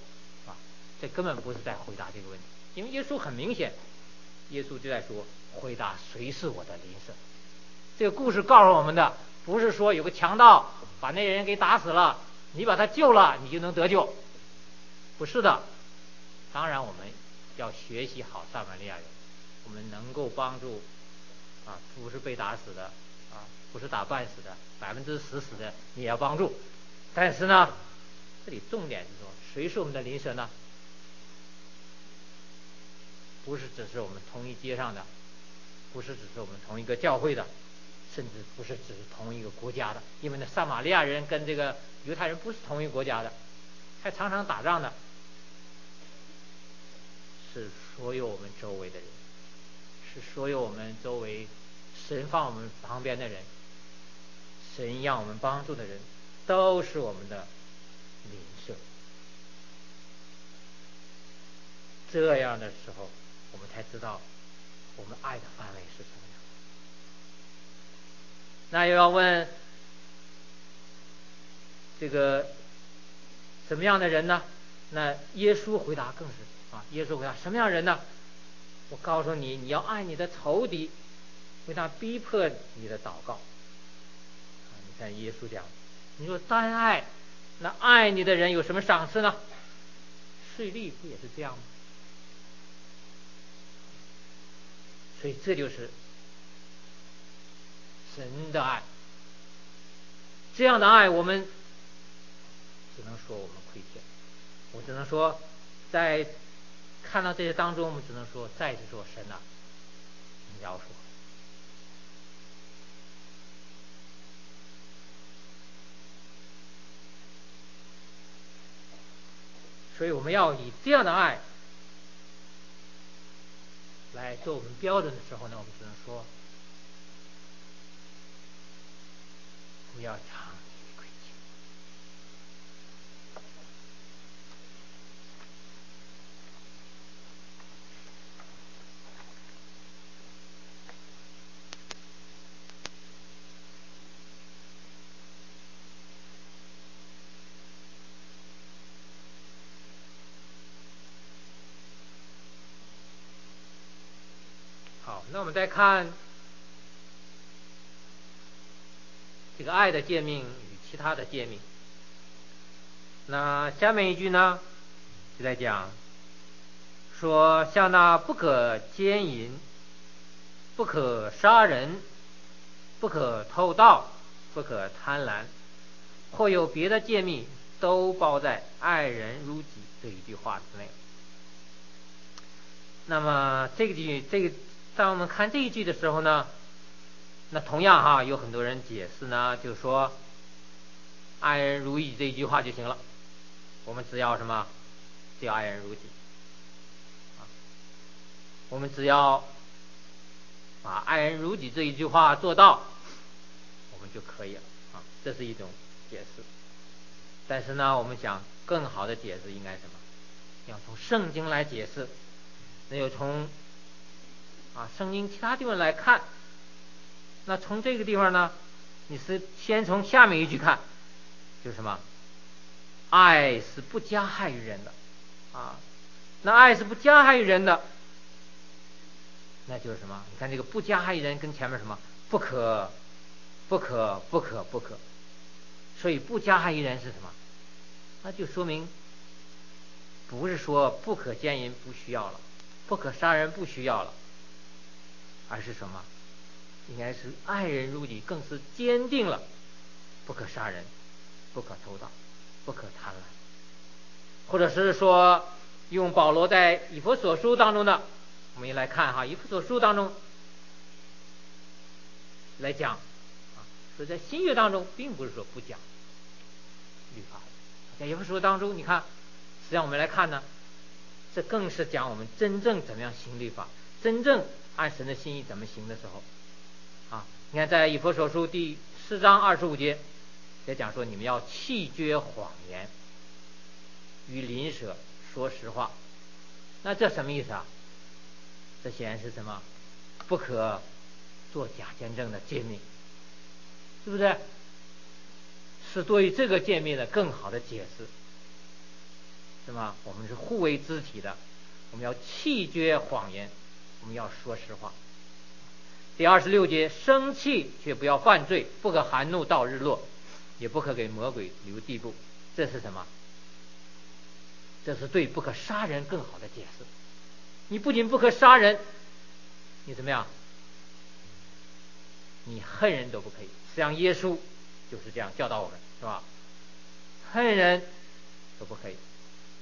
[0.45, 0.53] 啊，
[1.01, 3.73] 这根本不是在回答这个问题，因为耶稣很明显，
[4.49, 7.13] 耶稣就在说回答谁是我的邻舍。
[7.97, 9.13] 这个故事告诉我们的。
[9.45, 12.19] 不是说有个强盗把那人给打死了，
[12.53, 14.13] 你把他救了，你就能得救。
[15.17, 15.63] 不是的，
[16.53, 17.07] 当然我们
[17.57, 19.03] 要学习好撒玛利亚人，
[19.65, 20.83] 我们能够帮助
[21.65, 22.91] 啊，不是被打死的
[23.31, 23.41] 啊，
[23.73, 26.53] 不是打半死的，百分之十死的你也要帮助。
[27.15, 27.69] 但是呢，
[28.45, 30.47] 这里重点是说，谁是我们的邻舍呢？
[33.45, 35.05] 不是只是我们同一街上的，
[35.93, 37.45] 不是只是我们同一个教会的。
[38.15, 43.31] 甚至不是只是同一个国家的，因为那撒玛利亚人跟这个犹太人不是同一国家的，
[44.01, 44.91] 还常常打仗的，
[47.53, 49.07] 是所有我们周围的人，
[50.11, 51.47] 是所有我们周围
[52.07, 53.43] 神放我们旁边的人，
[54.75, 55.99] 神让我们帮助的人，
[56.47, 57.47] 都是我们的
[58.31, 58.73] 邻舍。
[62.11, 63.07] 这样的时候，
[63.79, 64.19] 才知道
[64.97, 66.19] 我们爱的范围是什么。
[68.71, 69.47] 那又要问
[71.97, 72.47] 这个
[73.69, 74.43] 什么样的人呢？
[74.91, 76.33] 那耶稣回答更是
[76.75, 78.01] 啊，耶稣回答什么样人呢？
[78.89, 80.91] 我告诉你，你要爱你的仇敌，
[81.67, 83.39] 为他逼迫你的祷告。
[84.73, 85.63] 你看耶稣讲，
[86.17, 87.05] 你说单爱，
[87.59, 89.37] 那爱你的人有什么赏赐呢？
[90.57, 91.63] 税吏不也是这样吗？
[95.21, 95.89] 所以这就是。
[98.15, 98.81] 神的爱，
[100.57, 101.47] 这样的爱，我们
[102.97, 104.01] 只能说我们亏欠。
[104.73, 105.39] 我只能说，
[105.89, 106.27] 在
[107.01, 109.39] 看到这些当中，我们只能说，再次说神啊，
[110.53, 110.81] 你饶恕。
[119.97, 121.39] 所以我们要以这样的爱
[124.13, 126.25] 来做我们标准的时候呢，我们只能说。
[129.95, 130.48] 不要常
[155.31, 156.11] 那我们再看。
[159.57, 161.59] 这个爱的诫命与其他的诫命。
[163.27, 164.57] 那下面一句呢，
[165.37, 165.91] 就在讲
[167.19, 169.59] 说，像那不可奸淫、
[170.77, 172.01] 不可杀人、
[173.01, 174.07] 不可偷盗、
[174.53, 175.41] 不可贪婪，
[176.31, 177.45] 或有别的诫命，
[177.81, 179.67] 都包在“爱人如己”
[180.01, 180.87] 这一句话之内。
[183.07, 184.55] 那么这个句，这个
[184.99, 186.45] 当我们看这一句的时候呢，
[187.51, 190.11] 那同样哈，有很多人解释呢，就说
[191.39, 192.97] “爱人如己”这一句话就行了。
[193.85, 194.67] 我们只要什么？
[195.39, 196.01] 只要爱人如己。
[197.39, 197.47] 啊，
[198.67, 199.41] 我们只要
[200.83, 202.83] 把“爱人如己”这一句话做到，
[203.93, 204.61] 我们就可以了。
[204.91, 205.69] 啊，这是一种
[206.11, 206.43] 解释。
[207.47, 209.91] 但是呢，我们想更好的解释应该什么？
[210.67, 212.09] 要从圣经来解释。
[212.89, 213.47] 那就从
[214.79, 216.21] 啊圣经其他地方来看。
[217.45, 218.51] 那从这个地方呢，
[219.07, 220.79] 你是先从下面一句看，
[221.63, 221.99] 就是什么？
[223.09, 224.93] 爱是不加害于人的，
[225.51, 225.75] 啊，
[226.43, 227.81] 那爱是不加害于人的，
[229.67, 230.23] 那就是什么？
[230.31, 231.97] 你看这个不加害于人跟前面什么？
[232.29, 232.91] 不可，
[233.67, 234.97] 不可，不可，不可。
[235.99, 237.29] 所以不加害于人是什么？
[238.21, 238.87] 那就说明，
[240.29, 242.39] 不是说不可奸淫不需要了，
[242.87, 244.13] 不可杀人不需要了，
[245.49, 246.03] 而是什么？
[246.89, 249.41] 应该是爱人如己，更是坚定了，
[250.25, 250.83] 不可杀人，
[251.53, 252.09] 不可偷盗。
[252.65, 255.43] 不可贪婪，或者是说，
[255.89, 258.03] 用保罗在以弗所书当中的，
[258.53, 260.13] 我们也来看哈，以弗所书当中
[262.59, 263.65] 来讲，啊，
[263.97, 265.79] 所以在新约当中，并不是说不讲
[267.15, 267.39] 律法，
[267.97, 268.99] 在以弗所当中，你看，
[269.63, 270.43] 实际上我们来看呢，
[271.33, 273.67] 这更是讲我们真正怎么样行律法，
[274.03, 274.45] 真正
[274.79, 276.23] 按神的心意怎么行的时候，
[277.17, 279.97] 啊，你看在以弗所书第四章二十五节。
[280.67, 282.87] 也讲说，你们要弃绝谎言，
[284.29, 284.95] 与邻舍
[285.33, 285.91] 说实话。
[286.83, 287.65] 那这什么意思啊？
[288.83, 289.61] 这显然是什么？
[290.27, 290.79] 不可
[291.51, 292.79] 做假见证的诫命，
[294.05, 294.37] 是不是？
[295.91, 298.05] 是对于这个诫命的更好的解释，
[299.65, 299.95] 是吗？
[300.03, 301.35] 我们是互为肢体的，
[301.91, 303.49] 我们要弃绝谎言，
[304.01, 304.91] 我们要说实话。
[306.17, 310.01] 第二十六节，生气却不要犯罪，不可含怒到日落。
[310.57, 312.13] 也不可给魔鬼留地步，
[312.57, 313.07] 这是什么？
[314.85, 316.83] 这是对不可杀人更好的解释。
[317.69, 318.77] 你不仅不可杀人，
[319.85, 320.27] 你怎么样？
[322.43, 323.45] 你恨人都不可以。
[323.45, 324.35] 实际上耶稣
[324.91, 326.21] 就是这样教导我们，是吧？
[327.31, 327.81] 恨人
[328.59, 328.97] 都不可以。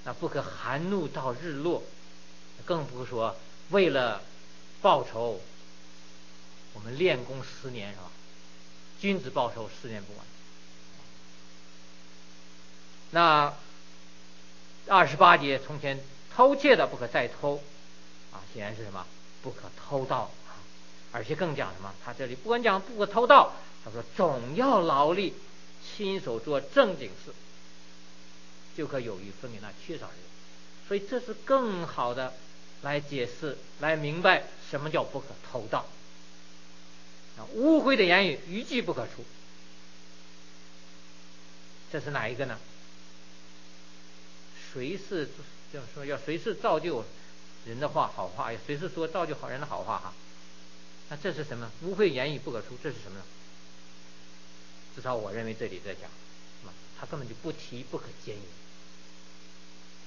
[0.03, 1.83] 那不可含怒到日落，
[2.65, 3.35] 更不说
[3.69, 4.21] 为了
[4.81, 5.41] 报仇，
[6.73, 8.11] 我们练功十年，是吧？
[8.99, 10.25] 君子报仇，十年不晚。
[13.11, 13.53] 那
[14.87, 15.99] 二十八节，从前
[16.35, 17.61] 偷窃的不可再偷，
[18.31, 19.05] 啊，显然是什么？
[19.43, 20.59] 不可偷盗啊！
[21.11, 21.93] 而且更讲什么？
[22.03, 23.53] 他这里不管讲不可偷盗，
[23.85, 25.33] 他说总要劳力，
[25.85, 27.33] 亲手做正经事，
[28.75, 30.15] 就可有余分给那缺少人。
[30.87, 32.33] 所以这是更好的
[32.81, 35.85] 来解释，来明白什么叫不可偷盗。
[37.37, 39.23] 啊，污秽的言语，一句不可出。
[41.91, 42.59] 这是哪一个呢？
[44.73, 45.29] 谁是
[45.71, 47.03] 就是说要谁是造就
[47.65, 50.13] 人的话好话，要随时说造就好人的好话哈。
[51.09, 51.71] 那这是什么？
[51.83, 53.25] 污秽言语不可出，这是什么呢？
[54.95, 56.09] 至少我认为这里在讲，
[56.99, 58.41] 他根本就不提不可奸淫。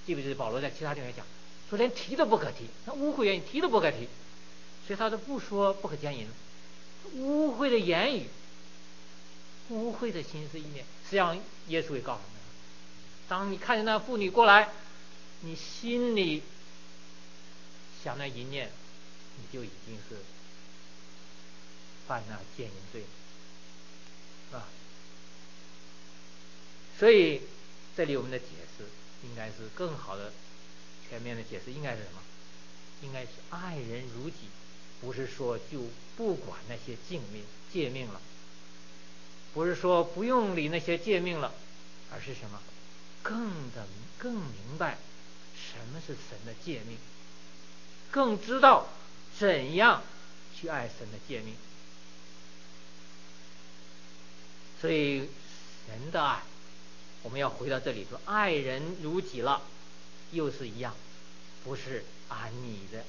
[0.05, 1.25] 记不记得保罗在其他地方讲，
[1.71, 4.09] 说连提都不可提，那污秽言语提都不可提，
[4.87, 6.29] 所以他都不说不可奸淫。
[7.15, 8.27] 污秽的言语，
[9.71, 12.41] 污秽的心思意念，实际上耶稣也告诉我们。
[13.29, 14.71] 当你看见那妇女过来，
[15.43, 16.43] 你心里
[18.03, 18.71] 想那一念，
[19.37, 20.17] 你就已经是
[22.09, 23.07] 犯那奸淫罪了，
[24.51, 24.65] 是吧？
[26.99, 27.43] 所以
[27.97, 28.85] 这里我们的解释
[29.25, 30.33] 应该是更好的、
[31.11, 32.21] 前面的解释，应该是什么？
[33.03, 34.37] 应该是爱人如己，
[35.01, 37.43] 不是说就不管那些诫命、
[37.73, 38.21] 诫命了，
[39.53, 41.53] 不是说不用理那些诫命了，
[42.13, 42.61] 而是什么？
[43.23, 43.87] 更的
[44.19, 44.99] 更明白
[45.55, 46.97] 什么是神的诫命，
[48.11, 48.89] 更知道
[49.39, 50.03] 怎样
[50.55, 51.55] 去爱神的诫命。
[54.81, 55.29] 所以
[55.87, 56.43] 神的爱，
[57.23, 59.63] 我们要回到这里说，爱人如己了，
[60.33, 60.95] 又是一样，
[61.65, 63.05] 不是按你的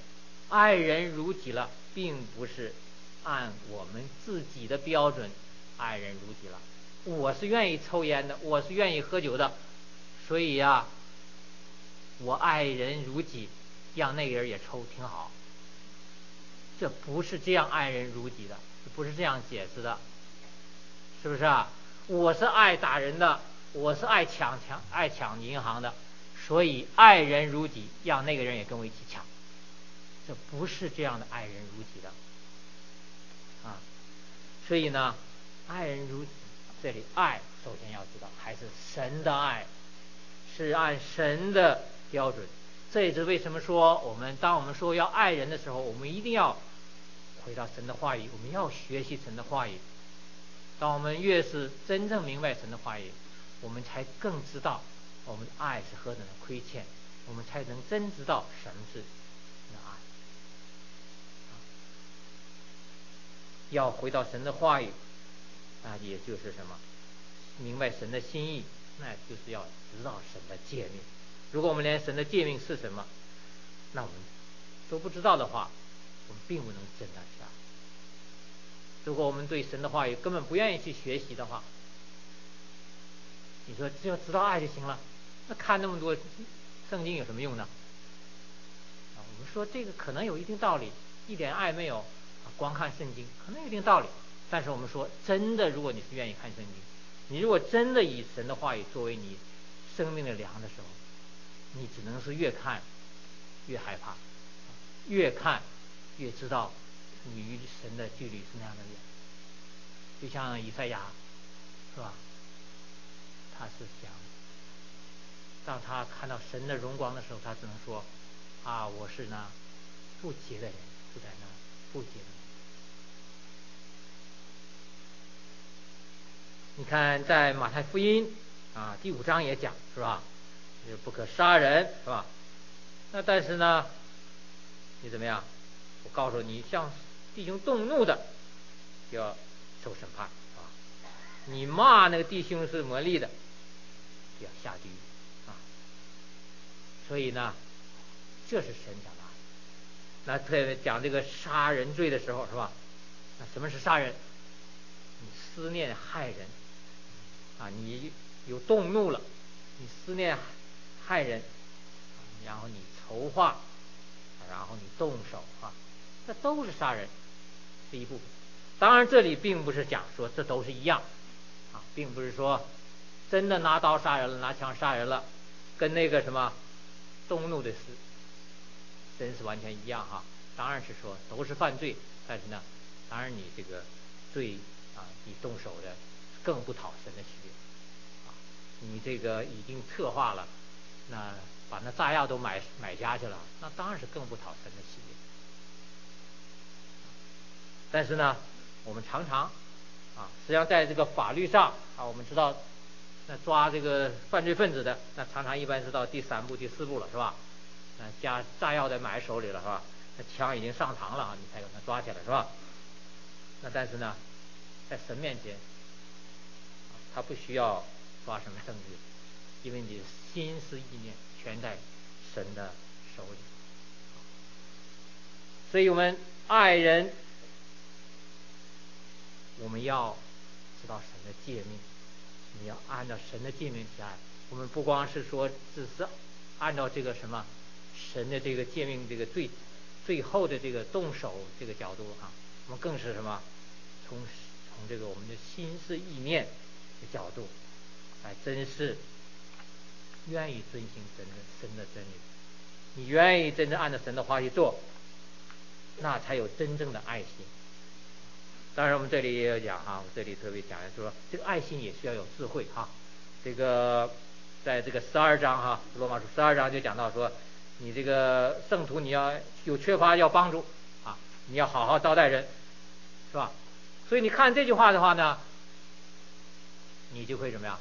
[0.49, 2.73] 爱人如己了，并不是
[3.23, 5.29] 按我们自己的标准
[5.77, 6.59] 爱人如己了。
[7.03, 9.53] 我是愿意抽烟的，我是愿意喝酒的，
[10.27, 10.85] 所以呀、
[12.19, 13.49] 我爱人如己，
[13.95, 15.31] 让那个人也抽挺好。
[16.79, 18.57] 这不是这样爱人如己的，
[18.95, 19.97] 不是这样解释的，
[21.21, 21.69] 是不是啊？
[22.07, 23.39] 我是爱打人的，
[23.73, 25.93] 我是爱抢抢爱抢银行的，
[26.51, 29.23] 所以爱人如己，让那个人也跟我一起抢。
[30.27, 32.09] 这不是这样的爱人如己的，
[33.63, 33.79] 啊，
[34.67, 35.15] 所以呢，
[35.69, 36.29] 爱人如己，
[36.83, 39.65] 这里爱首先要知道还是神的爱，
[40.57, 42.45] 是按神的标准。
[42.91, 46.57] 这也是为什么说我们当我们说要爱人的时候，我们一定要
[47.45, 49.77] 回到神的话语，我们要学习神的话语。
[50.81, 53.13] 当我们越是真正明白神的话语，
[53.61, 54.83] 我们才更知道
[55.25, 56.85] 我们的爱是何等的亏欠，
[57.27, 59.03] 我们才能真知道什么是。
[63.71, 64.89] 要回到神的话语，
[65.85, 66.77] 啊，也就是什么，
[67.57, 68.65] 明白神的心意，
[68.99, 69.65] 那就是要
[69.95, 71.01] 知道神的诫命。
[71.53, 73.05] 如果我们连神的诫命是什么，
[73.93, 74.15] 那我们
[74.89, 75.71] 都不知道的话，
[76.27, 77.47] 我们并不能真的去爱。
[79.05, 81.63] 如果我们对神的话语根本不愿意去学习的话，
[83.67, 84.99] 你说只要知道爱就行了，
[85.47, 86.15] 那看那么多
[86.89, 87.67] 圣经有什么用呢？
[89.15, 90.91] 啊，我们说这个可能有一定道理，
[91.27, 92.05] 一点爱没有。
[92.57, 94.07] 光看圣经可能有一定道理，
[94.49, 96.73] 但是我们说真的，如果你是愿意看圣经，
[97.29, 99.37] 你如果真的以神的话语作为你
[99.97, 100.83] 生命的粮的时候，
[101.73, 102.83] 你只能是越看
[103.67, 104.15] 越害怕，
[105.07, 105.63] 越看
[106.17, 106.71] 越知道
[107.33, 108.95] 你与神的距离是那样的远。
[110.21, 111.07] 就像以赛亚，
[111.95, 112.13] 是吧？
[113.57, 114.11] 他是想，
[115.65, 118.03] 当他看到神的荣光的时候，他只能说
[118.63, 119.47] ：“啊，我是那
[120.21, 120.73] 不洁的人，
[121.13, 121.45] 住在那
[121.93, 122.25] 不洁的。”
[126.77, 128.35] 你看，在马太福音
[128.73, 130.23] 啊第五章也讲，是吧？
[130.89, 132.25] 就不可杀人，是吧？
[133.11, 133.85] 那但是呢，
[135.01, 135.43] 你怎么样？
[136.03, 136.91] 我告诉你，向
[137.35, 138.25] 弟兄动怒的，
[139.11, 139.37] 就要
[139.83, 140.65] 受审判，啊！
[141.45, 143.29] 你骂那个弟兄是魔力的，
[144.39, 144.95] 就要下地狱，
[147.11, 147.53] 所以呢，
[148.49, 149.21] 这是神讲的。
[150.23, 152.71] 那特别讲这个杀人罪的时候，是吧？
[153.37, 154.13] 那什么是杀人？
[155.19, 156.47] 你思念害人。
[157.59, 158.13] 啊，你
[158.47, 159.19] 有动怒了，
[159.79, 160.37] 你思念
[161.05, 161.41] 害人，
[162.45, 163.57] 然后你筹划，
[164.49, 165.73] 然后你动手啊，
[166.25, 167.09] 这都是杀人
[167.91, 168.25] 这一部分。
[168.79, 171.01] 当然，这里并不是讲说这都是一样，
[171.73, 172.65] 啊，并不是说
[173.29, 175.25] 真的拿刀杀人了，拿枪杀人了，
[175.77, 176.53] 跟那个什么
[177.27, 177.77] 动怒的事
[179.17, 180.23] 真是完全一样哈。
[180.55, 181.95] 当然是说都是犯罪，
[182.27, 182.61] 但是呢，
[183.09, 183.83] 当然你这个
[184.33, 184.57] 罪
[184.95, 185.95] 啊，你动手的
[186.43, 187.51] 更不讨神的喜悦。
[188.83, 190.47] 你这个已经策划了，
[191.09, 191.35] 那
[191.69, 195.13] 把那炸药都买买家去了，那当然是更不讨神的喜悦。
[197.91, 198.35] 但是呢，
[198.83, 199.43] 我们常常
[200.15, 202.57] 啊，实际上在这个法律上啊，我们知道，
[203.31, 207.33] 那抓这个犯罪分子的，那常常一般是到第三步、第四步了，是吧？
[207.97, 209.81] 那加炸药得买手里了，是吧？
[210.17, 212.49] 那枪已经上膛了啊，你才把他抓起来，是吧？
[213.61, 214.17] 那但是呢，
[214.89, 215.55] 在神面前，
[217.15, 217.83] 他不需要。
[218.23, 219.67] 抓什么证据？
[219.67, 219.99] 因为你
[220.31, 221.75] 心思意念全在
[222.35, 222.71] 神的
[223.17, 223.37] 手里，
[225.71, 226.15] 所以我们
[226.47, 227.11] 爱人，
[229.57, 230.15] 我们要
[230.79, 231.79] 知道神的诫命，
[232.61, 234.15] 你要按照神的诫命去爱。
[234.49, 236.07] 我们不光是说只是
[236.59, 237.45] 按照这个什么
[237.95, 239.49] 神的这个诫命这个最
[240.05, 242.31] 最后的这个动手这个角度啊，
[242.67, 243.41] 我们更是什么
[244.07, 247.47] 从从这个我们的心思意念的角度。
[248.23, 248.97] 哎真是
[250.27, 252.07] 愿意遵行神的神的真理，
[252.93, 254.79] 你愿意真正按照神的话去做，
[256.01, 257.29] 那才有真正的爱心。
[258.73, 262.87] 当然，我们这里也有讲哈，我这里特别讲的说，这个爱心也需要有智慧哈。
[263.43, 264.09] 这个
[264.63, 267.29] 在这个十二章哈，罗马书十二章就讲到说，
[267.79, 269.33] 你这个圣徒你要
[269.65, 270.65] 有缺乏要帮助
[271.03, 271.17] 啊，
[271.47, 272.47] 你要好好招待人，
[273.31, 273.51] 是吧？
[274.07, 275.37] 所以你看这句话的话呢，
[277.11, 277.77] 你就会怎么样？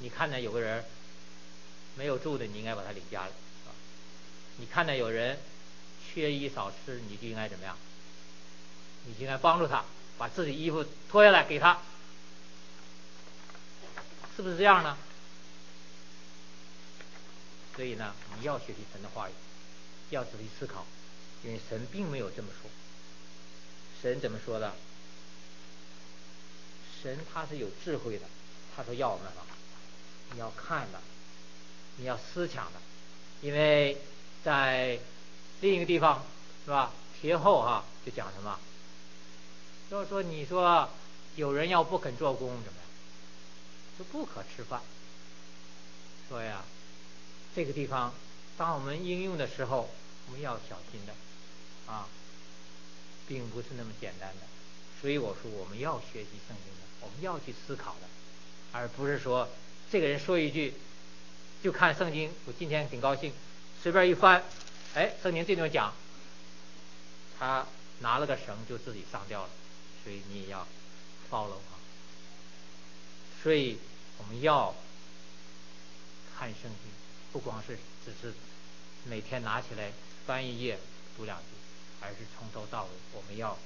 [0.00, 0.84] 你看到有个人
[1.96, 3.74] 没有住的，你应该把他领家了，是吧？
[4.56, 5.38] 你看到有人
[6.04, 7.76] 缺衣少吃，你就应该怎么样？
[9.08, 9.84] 你应该帮助他，
[10.18, 11.78] 把自己衣服脱下来给他，
[14.36, 14.96] 是不是这样呢？
[17.74, 19.32] 所以呢，你要学习神的话语，
[20.10, 20.84] 要仔细思考，
[21.42, 22.70] 因为神并没有这么说。
[24.02, 24.74] 神怎么说的？
[27.02, 28.26] 神他是有智慧的，
[28.76, 29.46] 他说要我们啊，
[30.32, 31.00] 你要看的，
[31.96, 32.80] 你要思想的，
[33.40, 33.96] 因为
[34.44, 34.98] 在
[35.60, 36.24] 另一个地方
[36.64, 36.92] 是吧？
[37.20, 38.58] 帖后哈就讲什么？
[39.90, 40.88] 要说你说
[41.36, 42.88] 有人要不肯做工怎么样？
[43.98, 44.80] 就不可吃饭。
[46.28, 46.62] 说呀，
[47.56, 48.12] 这个地方
[48.56, 49.88] 当我们应用的时候，
[50.26, 51.14] 我们要小心的
[51.90, 52.06] 啊，
[53.26, 54.42] 并不是那么简单的。
[55.00, 58.06] 所以我说我们要学习圣经的，我们要去思考的，
[58.72, 59.48] 而不是说
[59.90, 60.74] 这个人说一句
[61.62, 62.30] 就看圣经。
[62.44, 63.32] 我今天挺高兴，
[63.82, 64.44] 随便一翻，
[64.94, 65.94] 哎，圣经这种讲，
[67.38, 67.66] 他
[68.00, 69.48] 拿了个绳就自己上吊了。
[70.08, 70.66] 所以你也要
[71.30, 71.76] follow 啊。
[73.42, 73.78] 所以
[74.16, 74.74] 我们要
[76.38, 76.90] 看圣经，
[77.30, 78.32] 不光是只是
[79.04, 79.92] 每天拿起来
[80.26, 80.78] 翻一页
[81.14, 81.44] 读两句，
[82.00, 83.58] 而是从头到尾我们要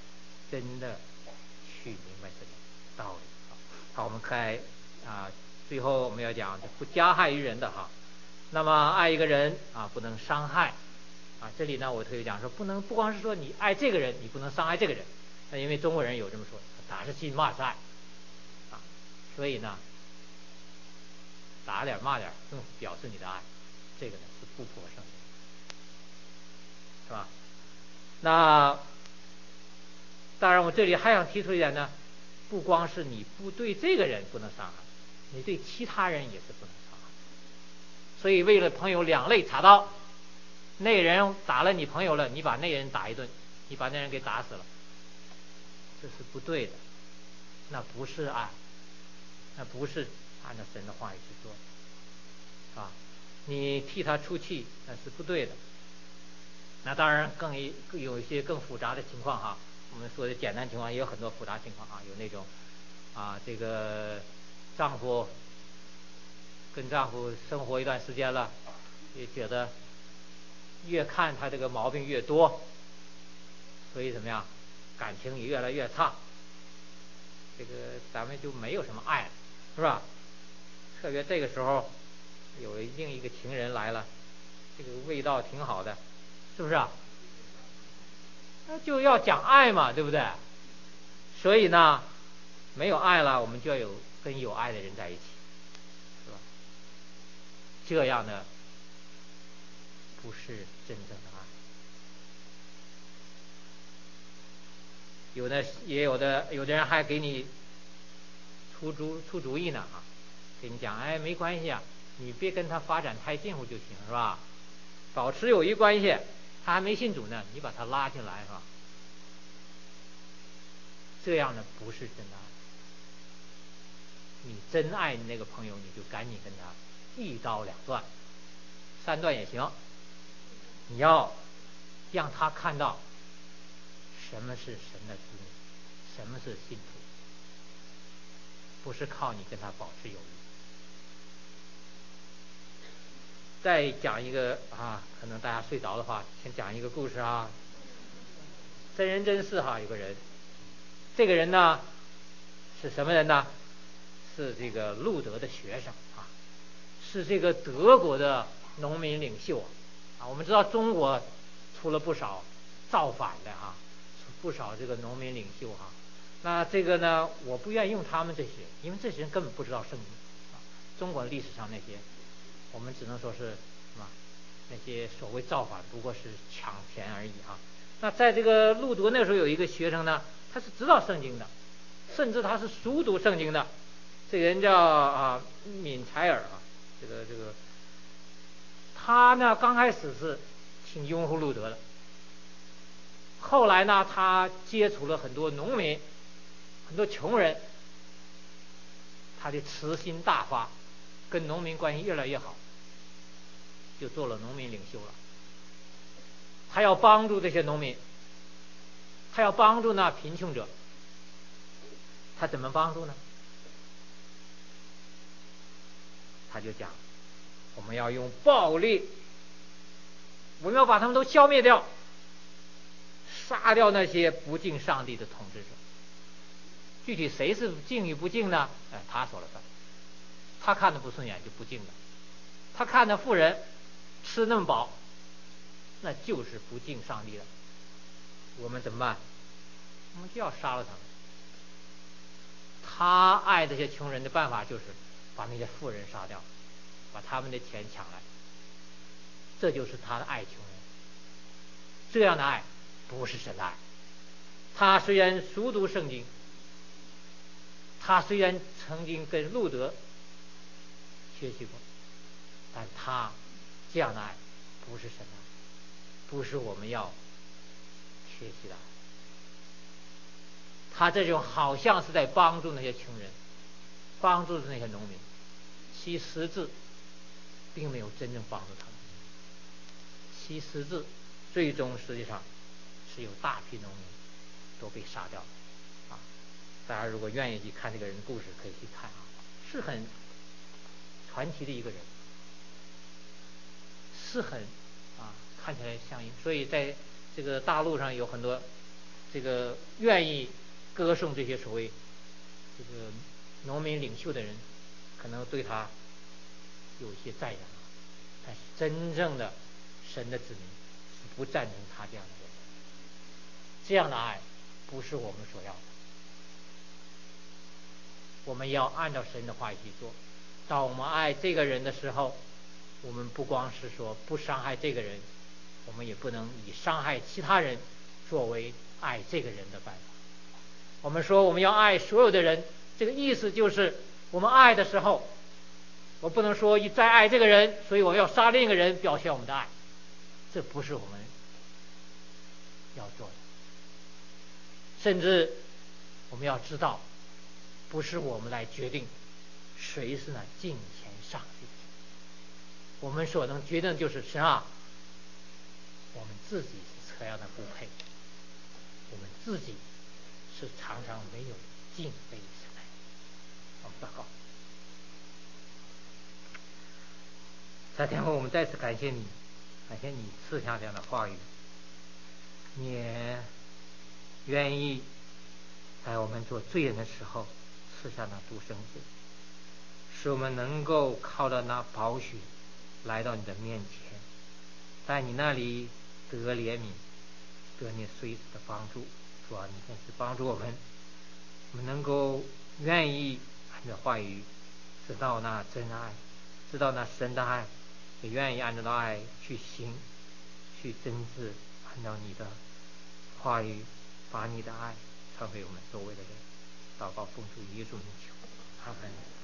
[0.50, 0.98] 真的。
[1.84, 2.52] 去明白这个
[2.96, 3.54] 道理。
[3.92, 4.56] 好，我们开
[5.04, 5.28] 啊，
[5.68, 7.90] 最后我们要讲不加害于人的哈。
[8.52, 10.74] 那么爱一个人啊，不能伤害
[11.40, 11.50] 啊。
[11.58, 15.04] 这里呢，我特别讲说，不能不光是说你爱这个人，你不能伤害这个人。
[15.52, 17.76] 那因为中国人有这么说，打是亲，骂是爱
[18.72, 18.80] 啊。
[19.36, 19.78] 所以呢，
[21.64, 23.40] 打点骂点更表示你的爱，
[24.00, 25.76] 这个呢是不符合圣经，
[27.06, 27.28] 是吧？
[28.22, 28.78] 那。
[30.40, 31.88] 当然，我这里还想提出一点呢，
[32.50, 34.72] 不光是你不对这个人不能伤害，
[35.30, 37.06] 你对其他人也是不能伤害。
[38.20, 39.88] 所以，为了朋友两肋插刀，
[40.78, 43.28] 那人打了你朋友了，你把那人打一顿，
[43.68, 44.64] 你把那人给打死了，
[46.02, 46.72] 这是不对的，
[47.70, 48.50] 那不是啊，
[49.56, 50.08] 那不是
[50.44, 51.52] 按照神的话语去做，
[52.72, 52.90] 是吧？
[53.46, 55.52] 你替他出气，那是不对的。
[56.84, 59.56] 那当然更一有一些更复杂的情况哈。
[59.94, 62.44] 我们说的简单情况也有很多复杂情况啊，有那种
[63.14, 64.20] 啊，这个
[64.78, 65.28] 丈夫
[66.74, 68.50] 跟丈夫生活一段时间了，
[69.14, 69.68] 也觉得
[70.86, 72.62] 越看他这个毛病越多，
[73.92, 74.46] 所以怎么样，
[75.02, 76.12] 感情也越来越差，
[77.58, 77.70] 这个
[78.14, 79.30] 咱们就没有什么爱了，
[79.74, 80.00] 是吧？
[81.00, 81.90] 特别这个时候
[82.60, 84.06] 有另一个情人来了，
[84.78, 85.98] 这个味道挺好的，
[86.56, 86.88] 是不是啊？
[88.68, 90.24] 那就要讲爱嘛，对不对？
[91.42, 92.00] 所以呢，
[92.76, 95.20] 没有爱了，我们就要有跟有爱的人在一起，
[96.26, 96.38] 是吧？
[97.88, 98.44] 这样的
[100.22, 101.42] 不是真正的爱。
[105.34, 107.46] 有的也有的，有的人还给你
[108.78, 110.02] 出主出主意呢啊，
[110.60, 111.82] 给你讲，哎，没关系啊，
[112.18, 114.38] 你别跟他发展太近乎就行，是吧？
[115.14, 116.16] 保持友谊关系。
[116.64, 118.62] 他还没信主呢，你把他拉进来是吧？
[121.24, 122.38] 这样的不是真爱。
[124.44, 128.04] 你真爱你那个朋友，你就赶紧跟他一刀两断，
[129.04, 129.70] 三断也行。
[130.88, 131.32] 你要
[132.12, 133.00] 让他看到
[134.32, 135.44] 什么是神的子女，
[136.16, 136.82] 什么是信徒，
[138.82, 140.18] 不是靠你跟他保持友谊。
[143.62, 147.50] 再讲一个啊，可能大家睡着的话，先讲一个故事啊。
[148.96, 150.16] 真人真事哈，有个人，
[151.14, 151.78] 这个人呢
[152.80, 153.46] 是什么人呢？
[154.34, 156.24] 是这个路德的学生啊，
[157.04, 158.46] 是这个德国的
[158.78, 159.62] 农民领袖
[160.18, 160.26] 啊。
[160.26, 161.22] 我们知道中国
[161.78, 162.42] 出了不少
[162.90, 163.74] 造反的啊，
[164.42, 165.86] 不少这个农民领袖哈。
[166.42, 168.50] 那这个呢，我不愿意用他们这些，
[168.82, 170.00] 因为这些人根本不知道圣经
[170.52, 170.60] 啊。
[170.98, 171.98] 中国历史上那些。
[172.74, 174.06] 我们只能说是什么？
[174.70, 176.20] 那些所谓造反不过是
[176.50, 177.58] 抢钱而已啊！
[178.00, 180.22] 那在这个路德那时候有一个学生呢，
[180.54, 181.46] 他是知道圣经的，
[182.16, 183.66] 甚至他是熟读圣经的。
[184.30, 185.42] 这个人叫啊
[185.82, 186.64] 敏柴尔啊，
[186.98, 187.52] 这个这个，
[188.96, 190.38] 他呢刚开始是
[190.90, 191.76] 挺拥护路德的，
[193.42, 196.00] 后来呢他接触了很多农民，
[196.88, 197.60] 很多穷人，
[199.42, 200.68] 他的慈心大发，
[201.28, 202.56] 跟农民关系越来越好。
[204.00, 205.12] 就做了农民领袖了，
[206.72, 207.96] 他要帮助这些农民，
[209.32, 210.66] 他要帮助那贫穷者，
[212.40, 213.14] 他怎么帮助呢？
[216.52, 216.90] 他就讲，
[217.76, 219.04] 我们要用暴力，
[220.62, 221.86] 我们要把他们都消灭掉，
[223.48, 225.66] 杀掉那些不敬上帝的统治者。
[227.04, 228.68] 具体谁是敬与不敬呢？
[228.92, 229.62] 哎，他说了算，
[230.64, 231.86] 他看的不顺眼就不敬了，
[232.76, 233.62] 他看的富人。
[234.24, 234.88] 吃那么饱，
[236.02, 237.44] 那就是不敬上帝了。
[238.58, 239.16] 我们怎么办？
[240.14, 241.00] 我们就要杀了他们。
[242.86, 244.84] 他爱这些穷人的办法就是
[245.34, 246.40] 把那些富人杀掉，
[247.12, 248.20] 把他们的钱抢来。
[249.60, 250.74] 这就是他的爱穷人。
[252.12, 252.62] 这样的爱
[253.12, 253.74] 不是神的爱。
[254.74, 256.24] 他虽然熟读圣经，
[258.00, 259.94] 他虽然曾经跟路德
[261.38, 261.78] 学习过，
[262.74, 263.30] 但他
[263.92, 264.34] 这样的爱
[264.86, 265.40] 不是神的爱，
[266.30, 267.12] 不是我们要
[268.38, 268.78] 学习的爱。
[270.94, 273.30] 他这种好像是在帮助那些穷人，
[274.20, 275.18] 帮助那些农民，
[275.98, 276.68] 其实质
[277.74, 278.92] 并没有真正帮助他们。
[280.46, 281.04] 其实质
[281.54, 282.42] 最终实际上
[283.14, 284.04] 是有大批农民
[284.80, 285.46] 都被杀掉了
[286.10, 286.18] 啊！
[286.86, 289.22] 大家如果愿意去看这个人的故事，可以去看啊，
[289.70, 290.06] 是很
[291.32, 291.98] 传奇的一个人，
[294.30, 294.62] 是很
[295.18, 295.34] 啊，
[295.64, 296.94] 看起来像一，所以在
[297.36, 298.60] 这个大陆上有很多
[299.32, 300.48] 这个愿意。
[300.94, 301.90] 歌颂这些所谓
[302.76, 303.10] 这个
[303.64, 304.54] 农民领袖的人，
[305.16, 305.88] 可能对他
[307.00, 307.60] 有一些赞扬，
[308.44, 309.54] 但是真正的
[310.06, 312.41] 神的子民是不赞成他这样的。
[313.88, 314.40] 这样的爱
[314.90, 315.78] 不是我们所要的。
[318.44, 320.12] 我们要按照神的话语去做。
[320.68, 322.36] 当我们爱这个人的时候，
[323.02, 325.20] 我们不光是说不伤害这个人，
[325.86, 327.78] 我们也不能以伤害其他人
[328.28, 330.00] 作为爱这个人的办法。
[331.02, 332.64] 我们说我们要爱所有的人，
[332.98, 333.96] 这个意思就是
[334.30, 335.28] 我们爱的时候，
[336.20, 339.68] 我不能说一再爱这个人，所以我要杀另一个人表现我们的爱，
[340.54, 341.20] 这不是我们
[342.96, 343.41] 要做的。
[345.02, 345.52] 甚至
[346.30, 347.00] 我们要知道，
[347.90, 349.06] 不是我们来决定
[349.78, 351.66] 谁是那敬虔上帝，
[353.00, 354.64] 我们所能决定就是神啊，
[356.14, 356.68] 我们自己
[357.08, 357.88] 是这样的不配，
[359.10, 359.74] 我们自己。
[360.60, 361.56] 是常常没有
[361.96, 362.82] 敬畏神来。
[363.82, 364.24] 好，祷告。
[367.98, 369.26] 在天后，我们再次感谢你，
[369.88, 371.32] 感谢你赐下这样的话语，
[372.76, 372.94] 你
[374.46, 375.02] 愿意
[376.04, 377.46] 在我们做罪人的时候
[378.00, 379.00] 赐下那独生子，
[380.14, 382.36] 使我们能够靠着那宝血
[383.04, 384.18] 来到你的面前，
[385.06, 385.88] 在你那里
[386.30, 386.86] 得怜悯，
[387.78, 389.06] 得你随时的帮助。
[389.48, 390.74] 主啊，你真是帮助我们，
[391.72, 392.44] 我们能够
[392.80, 393.38] 愿意
[393.72, 394.42] 按照话语
[395.06, 396.12] 知道那真爱，
[396.70, 397.66] 知道那神的爱，
[398.22, 399.94] 也愿意按照那爱去行，
[400.80, 401.50] 去真挚
[401.90, 402.46] 按照你的
[403.42, 403.84] 话语，
[404.32, 404.96] 把你的爱
[405.36, 406.30] 传给我们周围的人。
[406.98, 408.32] 祷告奉主耶稣名求，
[408.84, 409.41] 阿门。